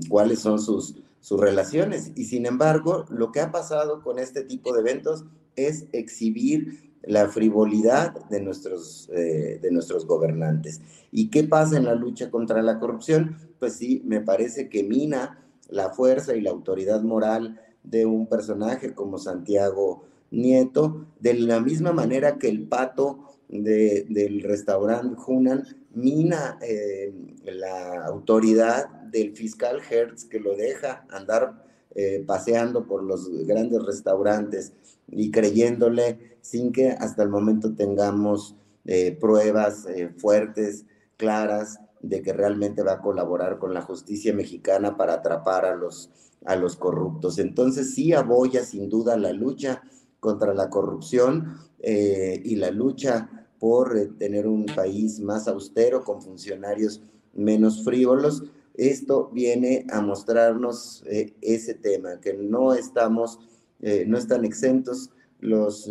cuáles 0.09 0.39
son 0.39 0.59
sus, 0.59 0.95
sus 1.19 1.39
relaciones. 1.39 2.11
Y 2.15 2.25
sin 2.25 2.45
embargo, 2.45 3.05
lo 3.09 3.31
que 3.31 3.41
ha 3.41 3.51
pasado 3.51 4.01
con 4.01 4.19
este 4.19 4.43
tipo 4.43 4.73
de 4.73 4.81
eventos 4.81 5.25
es 5.55 5.85
exhibir 5.91 6.93
la 7.03 7.27
frivolidad 7.27 8.13
de 8.29 8.41
nuestros, 8.41 9.09
eh, 9.13 9.59
de 9.61 9.71
nuestros 9.71 10.05
gobernantes. 10.05 10.81
¿Y 11.11 11.29
qué 11.29 11.43
pasa 11.43 11.77
en 11.77 11.85
la 11.85 11.95
lucha 11.95 12.31
contra 12.31 12.61
la 12.61 12.79
corrupción? 12.79 13.37
Pues 13.59 13.73
sí, 13.73 14.01
me 14.05 14.21
parece 14.21 14.69
que 14.69 14.83
mina 14.83 15.39
la 15.69 15.89
fuerza 15.89 16.35
y 16.35 16.41
la 16.41 16.51
autoridad 16.51 17.01
moral 17.01 17.59
de 17.83 18.05
un 18.05 18.27
personaje 18.27 18.93
como 18.93 19.17
Santiago 19.17 20.05
Nieto, 20.31 21.05
de 21.19 21.35
la 21.35 21.59
misma 21.59 21.91
manera 21.91 22.37
que 22.37 22.47
el 22.47 22.63
pato 22.63 23.19
del 23.49 24.41
restaurante 24.41 25.15
Hunan 25.27 25.63
mina 25.93 26.57
eh, 26.61 27.13
la 27.45 28.05
autoridad 28.05 29.02
del 29.13 29.35
fiscal 29.35 29.79
Hertz 29.89 30.25
que 30.25 30.39
lo 30.39 30.55
deja 30.55 31.05
andar 31.09 31.63
eh, 31.95 32.23
paseando 32.27 32.85
por 32.85 33.03
los 33.03 33.29
grandes 33.45 33.81
restaurantes 33.83 34.73
y 35.07 35.31
creyéndole 35.31 36.37
sin 36.41 36.73
que 36.73 36.89
hasta 36.89 37.23
el 37.23 37.29
momento 37.29 37.75
tengamos 37.75 38.57
eh, 38.85 39.17
pruebas 39.19 39.85
fuertes, 40.17 40.85
claras, 41.15 41.79
de 42.01 42.21
que 42.21 42.33
realmente 42.33 42.83
va 42.83 42.93
a 42.93 43.01
colaborar 43.01 43.59
con 43.59 43.73
la 43.73 43.81
justicia 43.81 44.33
mexicana 44.33 44.97
para 44.97 45.13
atrapar 45.13 45.65
a 45.65 45.75
los, 45.75 46.09
a 46.43 46.57
los 46.57 46.75
corruptos. 46.75 47.39
Entonces 47.39 47.93
sí 47.93 48.11
aboya 48.11 48.65
sin 48.65 48.89
duda 48.89 49.15
la 49.15 49.31
lucha 49.31 49.83
contra 50.19 50.53
la 50.53 50.69
corrupción 50.69 51.59
y 51.81 52.55
la 52.55 52.71
lucha 52.71 53.43
por 53.63 53.97
eh, 53.97 54.09
tener 54.19 54.45
un 54.45 54.65
país 54.65 55.21
más 55.21 55.47
austero, 55.47 56.03
con 56.03 56.21
funcionarios 56.21 57.01
menos 57.33 57.85
frívolos. 57.85 58.43
Esto 58.73 59.29
viene 59.31 59.85
a 59.91 60.01
mostrarnos 60.01 61.03
eh, 61.07 61.33
ese 61.41 61.73
tema, 61.75 62.19
que 62.19 62.33
no 62.33 62.73
estamos, 62.73 63.39
eh, 63.81 64.05
no 64.07 64.17
están 64.17 64.45
exentos 64.45 65.11
los, 65.39 65.89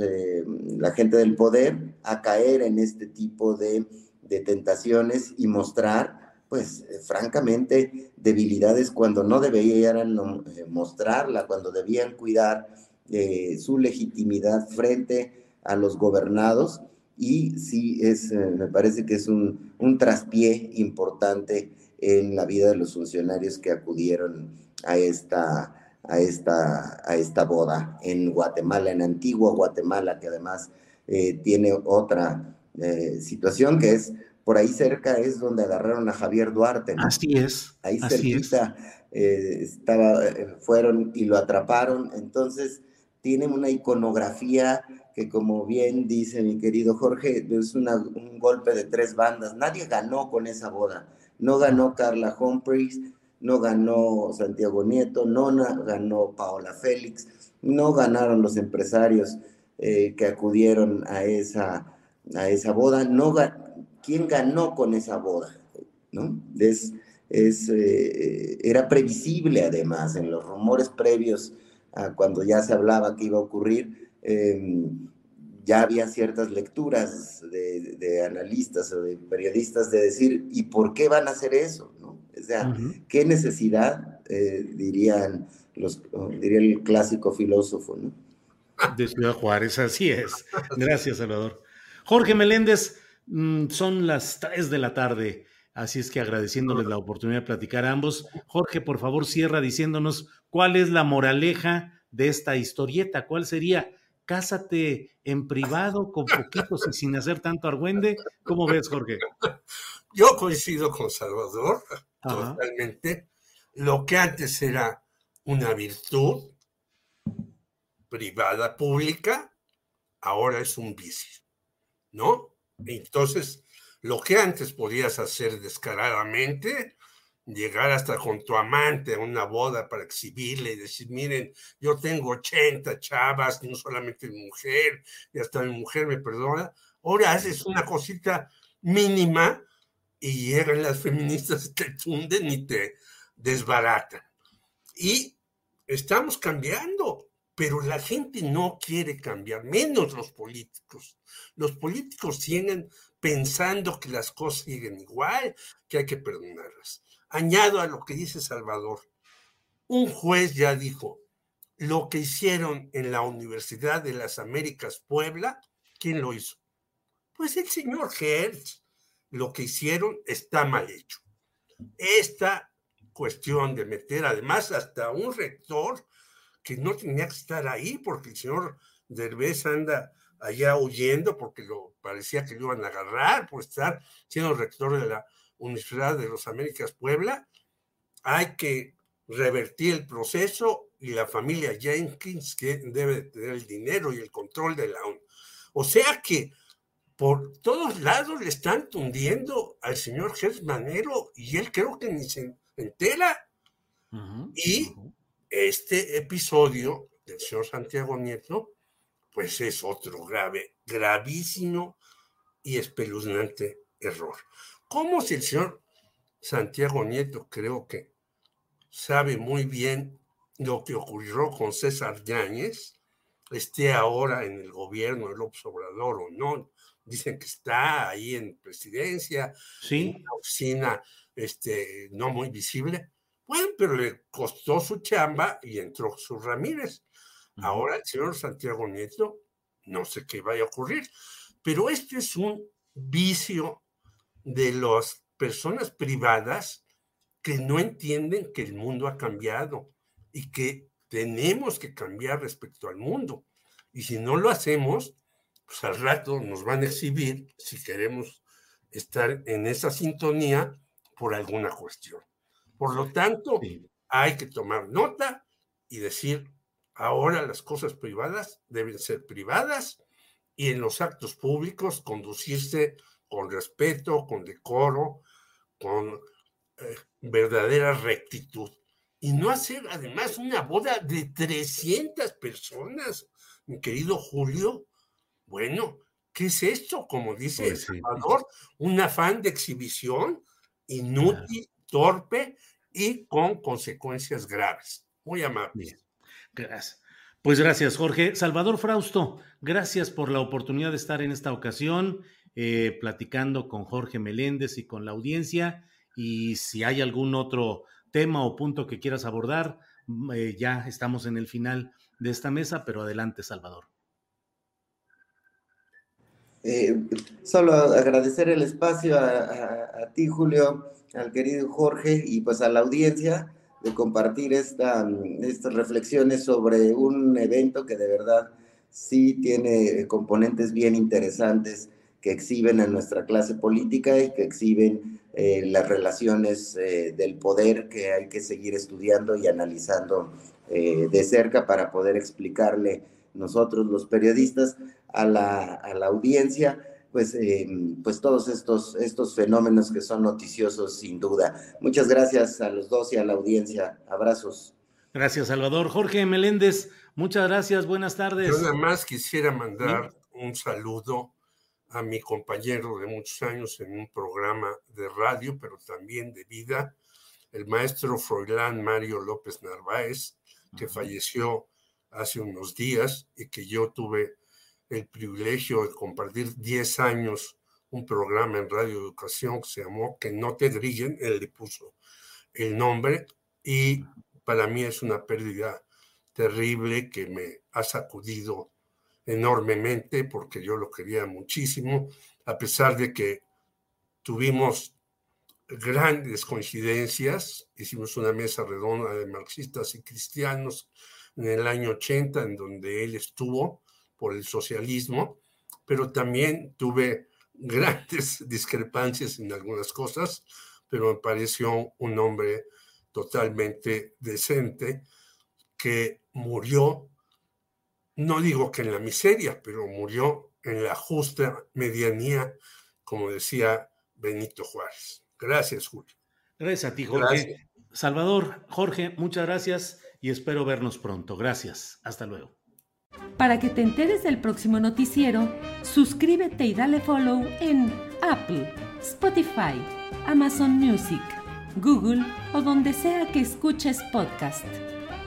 la 0.79 0.93
gente 0.93 1.19
del 1.19 1.37
poder 1.37 1.95
a 2.03 2.23
caer 2.23 2.63
en 2.63 2.79
este 2.79 3.07
tipo 3.07 3.55
de, 3.55 3.85
de 4.23 4.41
tentaciones 4.41 5.35
y 5.37 5.47
mostrar, 5.47 6.37
pues 6.49 6.87
francamente, 7.07 8.13
debilidades 8.17 8.91
cuando 8.91 9.23
no 9.23 9.41
deberían 9.41 10.19
mostrarla, 10.71 11.47
cuando 11.47 11.71
debían 11.71 12.17
cuidar 12.17 12.75
su 13.59 13.77
legitimidad 13.77 14.69
frente 14.69 15.43
a 15.65 15.77
los 15.77 15.99
gobernados. 15.99 16.81
Y 17.17 17.59
sí 17.59 18.01
es, 18.03 18.33
eh, 18.33 18.39
me 18.57 18.69
parece 18.69 19.05
que 19.05 19.15
es 19.15 19.29
un, 19.29 19.73
un 19.79 19.99
traspié 19.99 20.71
importante 20.75 21.71
en 22.03 22.37
la 22.37 22.45
vida 22.45 22.71
de 22.71 22.77
los 22.77 22.95
funcionarios 22.95 23.59
que 23.59 23.71
acudieron 23.71 24.51
a 24.85 24.97
esta, 24.97 25.97
a 26.03 26.19
esta, 26.19 27.01
a 27.05 27.17
esta 27.17 27.45
boda 27.45 27.99
en 28.03 28.33
Guatemala, 28.33 28.91
en 28.91 29.03
Antigua 29.03 29.53
Guatemala, 29.53 30.19
que 30.19 30.27
además 30.27 30.71
eh, 31.07 31.35
tiene 31.43 31.73
otra 31.73 32.57
eh, 32.79 33.21
situación 33.21 33.79
que 33.79 33.93
es 33.93 34.13
por 34.45 34.59
ahí 34.59 34.69
cerca 34.69 35.15
es 35.15 35.39
donde 35.39 35.63
agarraron 35.63 36.09
a 36.09 36.13
Javier 36.13 36.53
Duarte. 36.53 36.97
Así 36.99 37.35
es. 37.37 37.79
Ahí 37.83 38.01
cerquita 38.01 38.75
estaba, 39.13 40.21
fueron 40.59 41.13
y 41.15 41.27
lo 41.27 41.37
atraparon. 41.37 42.11
Entonces, 42.15 42.83
tienen 43.21 43.53
una 43.53 43.71
iconografía 43.71 44.83
que 45.15 45.29
como 45.29 45.67
bien 45.67 46.09
dice 46.09 46.43
mi 46.43 46.59
querido 46.59 46.97
Jorge, 46.97 47.47
es 47.51 47.75
un 47.75 48.39
golpe 48.39 48.75
de 48.75 48.85
tres 48.85 49.15
bandas. 49.15 49.55
Nadie 49.55 49.87
ganó 49.87 50.31
con 50.31 50.47
esa 50.47 50.71
boda. 50.71 51.09
No 51.43 51.59
ganó 51.59 51.95
Carla 51.95 52.35
Humphreys, 52.39 53.01
no 53.41 53.61
ganó 53.61 54.33
Santiago 54.33 54.83
Nieto, 54.83 55.27
no 55.27 55.55
ganó 55.85 56.33
Paola 56.35 56.73
Félix, 56.73 57.53
no 57.61 57.93
ganaron 57.93 58.41
los 58.41 58.57
empresarios 58.57 59.37
eh, 59.77 60.15
que 60.17 60.27
acudieron 60.27 61.05
a 61.07 61.25
esa, 61.25 61.87
a 62.35 62.49
esa 62.49 62.73
boda. 62.73 63.05
No 63.05 63.35
¿Quién 64.03 64.27
ganó 64.27 64.75
con 64.75 64.95
esa 64.95 65.19
boda? 65.19 65.61
¿No? 66.13 66.41
Es, 66.59 66.95
es, 67.29 67.69
eh, 67.69 68.59
era 68.63 68.89
previsible 68.89 69.65
además 69.65 70.17
en 70.17 70.31
los 70.31 70.43
rumores 70.45 70.89
previos 70.89 71.53
a 71.93 72.15
cuando 72.15 72.43
ya 72.43 72.63
se 72.63 72.73
hablaba 72.73 73.17
que 73.17 73.25
iba 73.25 73.37
a 73.37 73.43
ocurrir 73.43 74.03
Em, 74.23 75.09
ya 75.65 75.83
había 75.83 76.09
ciertas 76.09 76.51
lecturas 76.51 77.43
de, 77.51 78.25
analistas 78.25 78.93
o 78.93 79.03
de 79.03 79.17
periodistas 79.17 79.91
de 79.91 80.03
decir, 80.03 80.47
¿y 80.51 80.65
por 80.65 80.95
qué 80.95 81.09
van 81.09 81.29
a 81.29 81.33
hacer 81.33 81.55
eso? 81.55 81.93
¿no? 82.01 82.21
O 82.39 82.43
sea, 82.43 82.75
¿qué 83.09 83.25
necesidad, 83.25 84.21
eh, 84.29 84.65
dirían 84.75 85.47
los, 85.75 86.03
diría 86.41 86.59
el 86.59 86.83
clásico 86.83 87.33
filósofo? 87.33 87.97
¿no? 87.97 88.13
De 88.97 89.07
Ciudad 89.07 89.35
Juárez, 89.35 89.79
así 89.79 90.11
es. 90.11 90.45
Gracias, 90.77 91.19
Salvador. 91.19 91.63
Jorge 92.05 92.35
Meléndez, 92.35 92.99
mm, 93.27 93.69
son 93.69 94.07
las 94.07 94.41
3 94.41 94.71
de 94.71 94.79
la 94.79 94.95
tarde, 94.95 95.47
así 95.75 96.01
es 96.01 96.11
que 96.11 96.21
agradeciéndoles 96.21 96.87
la 96.87 96.99
oportunidad 96.99 97.41
de 97.41 97.47
platicar 97.47 97.85
a 97.85 97.93
ambos. 97.93 98.27
Jorge, 98.47 98.81
por 98.81 98.99
favor, 98.99 99.27
cierra 99.27 99.61
diciéndonos 99.61 100.29
cuál 100.51 100.75
es 100.75 100.91
la 100.91 101.05
moraleja 101.05 102.03
de 102.11 102.29
esta 102.29 102.57
historieta, 102.57 103.27
cuál 103.27 103.47
sería 103.47 103.91
cásate 104.25 105.17
en 105.25 105.49
privado, 105.49 106.13
con 106.13 106.27
poquitos 106.27 106.87
y 106.89 106.93
sin 106.93 107.17
hacer 107.17 107.41
tanto 107.41 107.69
argüende. 107.69 108.17
¿Cómo 108.43 108.67
ves, 108.67 108.89
Jorge? 108.89 109.19
Yo 110.15 110.37
coincido 110.37 110.91
con 110.91 111.11
Salvador 111.11 111.83
totalmente. 112.21 113.29
Lo 113.75 114.05
que 114.05 114.19
antes 114.19 114.61
era 114.63 115.03
una 115.45 115.73
virtud 115.75 116.53
privada, 118.09 118.77
pública, 118.77 119.57
ahora 120.21 120.61
es 120.61 120.77
un 120.77 120.95
vicio, 120.95 121.43
¿no? 122.11 122.55
Entonces, 122.85 123.65
lo 124.03 124.21
que 124.21 124.37
antes 124.37 124.73
podías 124.73 125.19
hacer 125.19 125.61
descaradamente, 125.61 126.99
llegar 127.47 127.91
hasta 127.91 128.17
con 128.17 128.45
tu 128.45 128.57
amante 128.57 129.15
a 129.15 129.19
una 129.19 129.45
boda 129.45 129.89
para 129.89 130.05
exhibirle 130.05 130.73
y 130.73 130.77
decir, 130.77 131.09
miren, 131.11 131.53
yo 131.81 131.97
tengo 131.97 132.31
80 132.31 133.01
chavas, 133.01 133.63
no 133.63 133.75
solamente 133.75 134.29
mi 134.29 134.47
mujer, 134.47 135.03
y 135.33 135.41
hasta 135.41 135.63
mi 135.63 135.73
mujer 135.73 136.07
me 136.07 136.19
perdona. 136.19 136.73
Ahora 137.03 137.33
haces 137.33 137.67
una 137.67 137.85
cosita 137.85 138.49
mínima 138.83 139.63
y 140.21 140.51
llegan 140.51 140.83
las 140.83 141.01
feministas, 141.01 141.75
te 141.75 141.91
tunden 141.91 142.47
y 142.47 142.67
te 142.67 142.95
desbaratan. 143.35 144.23
Y 144.95 145.37
estamos 145.87 146.39
cambiando, 146.39 147.29
pero 147.55 147.81
la 147.81 147.99
gente 147.99 148.43
no 148.43 148.79
quiere 148.81 149.17
cambiar, 149.21 149.65
menos 149.65 150.13
los 150.13 150.31
políticos. 150.31 151.19
Los 151.57 151.73
políticos 151.73 152.39
siguen 152.39 152.89
pensando 153.19 153.99
que 153.99 154.09
las 154.11 154.33
cosas 154.33 154.65
siguen 154.65 155.01
igual, 155.01 155.55
que 155.89 155.99
hay 155.99 156.07
que 156.07 156.17
perdonarlas. 156.17 157.03
Añado 157.35 157.81
a 157.81 157.87
lo 157.87 158.05
que 158.05 158.13
dice 158.13 158.43
Salvador. 158.43 159.01
Un 159.87 160.11
juez 160.11 160.55
ya 160.55 160.75
dijo, 160.75 161.19
lo 161.79 162.11
que 162.11 162.19
hicieron 162.19 162.91
en 162.93 163.11
la 163.11 163.23
Universidad 163.23 164.03
de 164.03 164.13
las 164.13 164.39
Américas 164.39 165.03
Puebla, 165.07 165.59
¿quién 165.99 166.21
lo 166.21 166.35
hizo? 166.35 166.59
Pues 167.33 167.57
el 167.57 167.69
señor 167.69 168.11
Hertz. 168.21 168.85
Lo 169.31 169.51
que 169.51 169.63
hicieron 169.63 170.19
está 170.27 170.67
mal 170.67 170.91
hecho. 170.91 171.21
Esta 171.97 172.71
cuestión 173.15 173.75
de 173.75 173.87
meter 173.87 174.27
además 174.27 174.71
hasta 174.71 175.11
un 175.11 175.33
rector 175.35 176.07
que 176.63 176.77
no 176.77 176.95
tenía 176.95 177.27
que 177.29 177.35
estar 177.35 177.67
ahí 177.67 177.97
porque 177.97 178.29
el 178.29 178.37
señor 178.37 178.77
Derbez 179.09 179.65
anda 179.65 180.13
allá 180.39 180.77
huyendo 180.77 181.39
porque 181.39 181.63
lo 181.63 181.95
parecía 182.03 182.45
que 182.45 182.57
lo 182.57 182.67
iban 182.67 182.85
a 182.85 182.89
agarrar 182.89 183.49
por 183.49 183.63
estar 183.63 184.05
siendo 184.29 184.53
rector 184.53 185.01
de 185.01 185.07
la 185.07 185.25
Universidad 185.63 186.19
de 186.19 186.29
los 186.29 186.47
Américas 186.47 186.93
Puebla. 186.93 187.49
Hay 188.23 188.57
que 188.57 188.95
revertir 189.29 189.95
el 189.95 190.07
proceso 190.07 190.91
y 190.99 191.11
la 191.11 191.27
familia 191.27 191.79
Jenkins 191.79 192.55
que 192.55 192.79
debe 192.85 193.23
tener 193.23 193.51
el 193.51 193.67
dinero 193.67 194.13
y 194.13 194.19
el 194.19 194.31
control 194.31 194.77
de 194.77 194.89
la 194.89 195.03
ONU. 195.05 195.21
O 195.73 195.85
sea 195.85 196.21
que 196.23 196.53
por 197.17 197.59
todos 197.59 198.01
lados 198.01 198.41
le 198.41 198.49
están 198.49 198.91
tundiendo 198.91 199.79
al 199.81 199.97
señor 199.97 200.35
Gers 200.35 200.63
Manero 200.63 201.31
y 201.37 201.57
él 201.57 201.71
creo 201.71 201.99
que 201.99 202.13
ni 202.13 202.29
se 202.29 202.57
entera. 202.77 203.49
y 204.55 204.93
este 205.49 206.17
episodio 206.17 207.09
del 207.25 207.41
señor 207.41 207.67
Santiago 207.67 208.17
Nieto, 208.17 208.73
pues 209.33 209.61
es 209.61 209.83
otro 209.85 210.25
grave, 210.25 210.77
gravísimo 210.85 211.97
y 212.63 212.79
espeluznante 212.79 213.79
error. 214.01 214.37
¿Cómo 214.93 215.23
si 215.23 215.37
el 215.37 215.43
señor 215.43 215.83
Santiago 216.39 217.03
Nieto 217.03 217.49
creo 217.49 217.89
que 217.89 218.13
sabe 218.91 219.39
muy 219.39 219.65
bien 219.65 220.21
lo 220.59 220.85
que 220.85 220.95
ocurrió 220.95 221.51
con 221.51 221.73
César 221.73 222.23
Yáñez, 222.23 223.01
esté 223.51 223.95
ahora 223.95 224.45
en 224.45 224.61
el 224.61 224.71
gobierno 224.71 225.29
del 225.29 225.39
López 225.39 225.65
Obrador 225.65 226.21
o 226.21 226.29
no? 226.31 226.73
Dicen 227.07 227.39
que 227.39 227.47
está 227.47 228.11
ahí 228.11 228.35
en 228.35 228.59
presidencia, 228.59 229.55
en 229.89 230.09
una 230.09 230.35
oficina 230.39 231.03
este, 231.35 232.11
no 232.11 232.29
muy 232.29 232.51
visible. 232.51 233.13
Bueno, 233.47 233.69
pero 233.79 233.95
le 233.97 234.25
costó 234.31 234.79
su 234.79 234.99
chamba 234.99 235.59
y 235.63 235.79
entró 235.79 236.19
su 236.19 236.39
Ramírez. 236.39 237.03
Ahora 237.57 237.97
el 237.97 238.05
señor 238.05 238.37
Santiago 238.37 238.87
Nieto, 238.87 239.39
no 239.87 240.05
sé 240.05 240.27
qué 240.27 240.43
vaya 240.43 240.65
a 240.65 240.67
ocurrir, 240.67 241.09
pero 241.63 241.89
este 241.89 242.19
es 242.19 242.37
un 242.37 242.63
vicio 242.93 243.82
de 244.45 244.73
las 244.73 245.25
personas 245.37 245.91
privadas 245.91 246.85
que 247.43 247.59
no 247.59 247.81
entienden 247.81 248.53
que 248.53 248.63
el 248.63 248.75
mundo 248.75 249.07
ha 249.07 249.17
cambiado 249.17 249.93
y 250.33 250.51
que 250.51 250.89
tenemos 251.09 251.79
que 251.79 251.95
cambiar 251.95 252.41
respecto 252.41 252.89
al 252.89 252.97
mundo. 252.97 253.45
Y 253.93 254.03
si 254.03 254.19
no 254.19 254.37
lo 254.37 254.49
hacemos, 254.49 255.17
pues 255.67 255.85
al 255.85 256.01
rato 256.01 256.41
nos 256.41 256.65
van 256.65 256.83
a 256.83 256.87
exhibir 256.87 257.53
si 257.59 257.83
queremos 257.83 258.43
estar 258.91 259.43
en 259.47 259.67
esa 259.67 259.91
sintonía 259.91 260.79
por 261.17 261.35
alguna 261.35 261.71
cuestión. 261.71 262.23
Por 262.79 262.95
lo 262.95 263.13
tanto, 263.13 263.61
hay 264.09 264.37
que 264.37 264.47
tomar 264.47 264.89
nota 264.89 265.45
y 265.89 265.99
decir, 265.99 266.51
ahora 266.95 267.47
las 267.47 267.63
cosas 267.63 267.95
privadas 267.95 268.61
deben 268.69 268.99
ser 268.99 269.27
privadas 269.27 270.03
y 270.57 270.71
en 270.71 270.81
los 270.81 271.01
actos 271.01 271.35
públicos 271.35 272.03
conducirse 272.03 272.97
con 273.33 273.51
respeto, 273.51 274.27
con 274.27 274.45
decoro, 274.45 275.23
con 275.79 276.21
eh, 276.77 276.97
verdadera 277.23 277.95
rectitud. 277.95 278.71
Y 279.21 279.33
no 279.33 279.49
hacer 279.49 279.83
además 279.89 280.37
una 280.37 280.61
boda 280.61 280.99
de 280.99 281.25
300 281.35 282.33
personas, 282.33 283.27
mi 283.65 283.81
querido 283.81 284.19
Julio. 284.19 284.85
Bueno, 285.47 285.97
¿qué 286.31 286.47
es 286.47 286.63
esto? 286.63 287.07
Como 287.07 287.35
dice 287.35 287.63
el 287.65 287.71
pues 287.71 287.87
Salvador, 287.87 288.47
un 288.77 289.01
afán 289.01 289.41
de 289.41 289.49
exhibición 289.49 290.45
inútil, 290.89 291.71
torpe 291.87 292.59
y 292.93 293.25
con 293.25 293.63
consecuencias 293.63 294.47
graves. 294.47 295.07
Muy 295.25 295.43
amable. 295.43 295.97
Gracias. 296.53 297.01
Pues 297.41 297.59
gracias, 297.59 297.97
Jorge. 297.97 298.37
Salvador 298.37 298.77
Frausto, 298.77 299.41
gracias 299.63 300.11
por 300.11 300.31
la 300.31 300.41
oportunidad 300.41 300.91
de 300.91 300.97
estar 300.97 301.23
en 301.23 301.33
esta 301.33 301.51
ocasión 301.51 302.27
eh, 302.55 302.99
platicando 303.01 303.67
con 303.67 303.85
Jorge 303.85 304.19
Meléndez 304.19 304.77
y 304.77 304.85
con 304.85 305.07
la 305.07 305.13
audiencia. 305.13 305.87
Y 306.15 306.57
si 306.57 306.85
hay 306.85 307.01
algún 307.01 307.35
otro 307.35 307.85
tema 308.11 308.45
o 308.45 308.57
punto 308.57 308.87
que 308.87 309.01
quieras 309.01 309.25
abordar, 309.25 309.79
mm, 310.07 310.33
eh, 310.33 310.57
ya 310.59 310.87
estamos 310.87 311.25
en 311.25 311.39
el 311.39 311.49
final 311.49 311.93
de 312.21 312.31
esta 312.31 312.51
mesa, 312.51 312.85
pero 312.85 313.03
adelante, 313.03 313.43
Salvador. 313.43 313.85
Eh, 316.63 316.95
solo 317.43 317.73
agradecer 317.73 318.51
el 318.51 318.61
espacio 318.61 319.19
a, 319.19 320.13
ti, 320.15 320.29
Julio, 320.29 320.93
al 321.15 321.33
querido 321.33 321.69
Jorge 321.71 322.23
y 322.25 322.43
pues 322.43 322.61
a 322.61 322.69
la 322.69 322.81
audiencia 322.81 323.53
de 323.83 323.95
compartir 323.95 324.53
esta, 324.53 325.09
estas 325.41 325.73
reflexiones 325.75 326.45
sobre 326.45 326.93
un 326.93 327.37
evento 327.39 327.85
que 327.85 327.97
de 327.97 328.07
verdad 328.07 328.51
sí 328.91 329.41
tiene 329.41 330.07
componentes 330.07 330.73
bien 330.73 330.95
interesantes 330.95 331.89
que 332.23 332.31
exhiben 332.31 332.81
en 332.81 332.93
nuestra 332.93 333.27
clase 333.27 333.57
política 333.57 334.19
y 334.19 334.33
que 334.33 334.45
exhiben 334.45 335.21
eh, 335.35 335.65
las 335.67 335.89
relaciones 335.89 336.77
eh, 336.77 337.13
del 337.15 337.35
poder 337.35 337.91
que 337.91 338.13
hay 338.15 338.29
que 338.29 338.41
seguir 338.41 338.75
estudiando 338.75 339.37
y 339.37 339.47
analizando 339.47 340.33
de 340.71 341.25
cerca 341.25 341.67
para 341.67 341.93
poder 341.93 342.17
explicarle 342.17 343.03
nosotros 343.35 343.87
los 343.87 344.07
periodistas 344.07 344.77
a 345.13 345.27
la, 345.27 345.75
a 345.75 345.95
la 345.95 346.07
audiencia, 346.07 346.79
pues, 347.11 347.35
eh, 347.35 347.67
pues 348.03 348.21
todos 348.21 348.49
estos, 348.49 348.95
estos 348.97 349.35
fenómenos 349.35 349.93
que 349.93 350.01
son 350.01 350.23
noticiosos 350.23 350.99
sin 350.99 351.21
duda. 351.21 351.55
Muchas 351.81 352.09
gracias 352.09 352.61
a 352.61 352.71
los 352.71 352.89
dos 352.89 353.13
y 353.13 353.17
a 353.17 353.25
la 353.25 353.35
audiencia. 353.35 354.01
Abrazos. 354.09 354.75
Gracias, 355.13 355.49
Salvador. 355.49 355.89
Jorge 355.89 356.25
Meléndez, 356.25 356.89
muchas 357.15 357.47
gracias, 357.49 357.87
buenas 357.87 358.17
tardes. 358.17 358.49
Yo 358.49 358.59
nada 358.63 358.75
más 358.75 359.05
quisiera 359.05 359.53
mandar 359.53 360.15
un 360.33 360.55
saludo 360.55 361.32
a 361.93 362.03
mi 362.03 362.21
compañero 362.21 362.99
de 362.99 363.07
muchos 363.07 363.43
años 363.43 363.79
en 363.81 363.93
un 363.93 364.11
programa 364.11 364.75
de 364.89 365.09
radio, 365.09 365.59
pero 365.61 365.79
también 365.79 366.33
de 366.33 366.45
vida, 366.45 366.97
el 367.53 367.67
maestro 367.67 368.19
Froilán 368.19 368.83
Mario 368.83 369.21
López 369.21 369.63
Narváez, 369.63 370.37
que 370.77 370.89
falleció 370.89 371.69
hace 372.11 372.41
unos 372.41 372.75
días 372.75 373.29
y 373.37 373.49
que 373.49 373.67
yo 373.67 373.93
tuve 373.93 374.37
el 374.89 375.07
privilegio 375.07 375.83
de 375.83 375.93
compartir 375.93 376.55
10 376.57 377.01
años 377.01 377.59
un 377.91 378.07
programa 378.07 378.59
en 378.59 378.71
Radio 378.71 378.99
Educación 378.99 379.61
que 379.61 379.69
se 379.69 379.85
llamó 379.85 380.19
Que 380.19 380.33
no 380.33 380.57
te 380.57 380.71
grillen, 380.71 381.19
él 381.21 381.41
le 381.41 381.49
puso 381.49 381.95
el 382.55 382.77
nombre 382.77 383.27
y 383.63 384.03
para 384.45 384.67
mí 384.67 384.83
es 384.83 385.03
una 385.03 385.27
pérdida 385.27 385.83
terrible 386.33 387.11
que 387.11 387.27
me 387.27 387.61
ha 387.73 387.83
sacudido 387.83 388.72
enormemente 389.27 390.25
porque 390.25 390.63
yo 390.63 390.77
lo 390.77 390.91
quería 390.91 391.27
muchísimo, 391.27 392.09
a 392.45 392.59
pesar 392.59 392.97
de 392.97 393.13
que 393.13 393.43
tuvimos 394.23 394.97
grandes 395.69 396.45
coincidencias, 396.45 397.69
hicimos 397.77 398.17
una 398.17 398.33
mesa 398.33 398.65
redonda 398.65 399.15
de 399.15 399.27
marxistas 399.27 399.95
y 399.95 400.03
cristianos 400.03 400.91
en 401.37 401.47
el 401.47 401.67
año 401.67 401.91
80, 401.91 402.43
en 402.43 402.57
donde 402.57 403.05
él 403.05 403.15
estuvo 403.15 403.83
por 404.17 404.35
el 404.35 404.45
socialismo, 404.45 405.41
pero 405.87 406.13
también 406.13 406.75
tuve 406.77 407.29
grandes 407.55 408.45
discrepancias 408.49 409.39
en 409.39 409.53
algunas 409.53 409.93
cosas, 409.93 410.45
pero 410.89 411.15
me 411.15 411.21
pareció 411.21 411.93
un 411.99 412.19
hombre 412.19 412.67
totalmente 413.13 414.17
decente 414.21 415.03
que 415.77 416.23
murió, 416.33 417.09
no 418.17 418.41
digo 418.41 418.71
que 418.71 418.83
en 418.83 418.93
la 418.93 418.99
miseria, 418.99 419.61
pero 419.63 419.87
murió 419.87 420.53
en 420.63 420.85
la 420.85 420.95
justa 420.95 421.65
medianía, 421.75 422.55
como 423.05 423.31
decía 423.31 423.89
Benito 424.15 424.65
Juárez. 424.65 425.25
Gracias, 425.39 425.89
Julio. 425.89 426.15
Gracias 426.59 426.93
a 426.93 426.95
ti, 426.95 427.05
Jorge. 427.05 427.69
Salvador, 427.93 428.65
Jorge, 428.69 429.11
muchas 429.19 429.47
gracias 429.47 430.01
y 430.21 430.31
espero 430.31 430.65
vernos 430.65 430.99
pronto. 430.99 431.37
Gracias. 431.37 432.01
Hasta 432.05 432.27
luego. 432.27 432.57
Para 433.37 433.59
que 433.59 433.69
te 433.69 433.83
enteres 433.83 434.23
del 434.23 434.41
próximo 434.41 434.81
noticiero, 434.81 435.53
suscríbete 435.83 436.65
y 436.65 436.75
dale 436.75 437.01
follow 437.01 437.45
en 437.61 437.93
Apple, 438.23 438.73
Spotify, 439.01 439.75
Amazon 440.27 440.71
Music, 440.73 441.21
Google 441.77 442.25
o 442.55 442.63
donde 442.63 442.93
sea 442.93 443.31
que 443.31 443.41
escuches 443.41 444.01
podcast. 444.13 444.65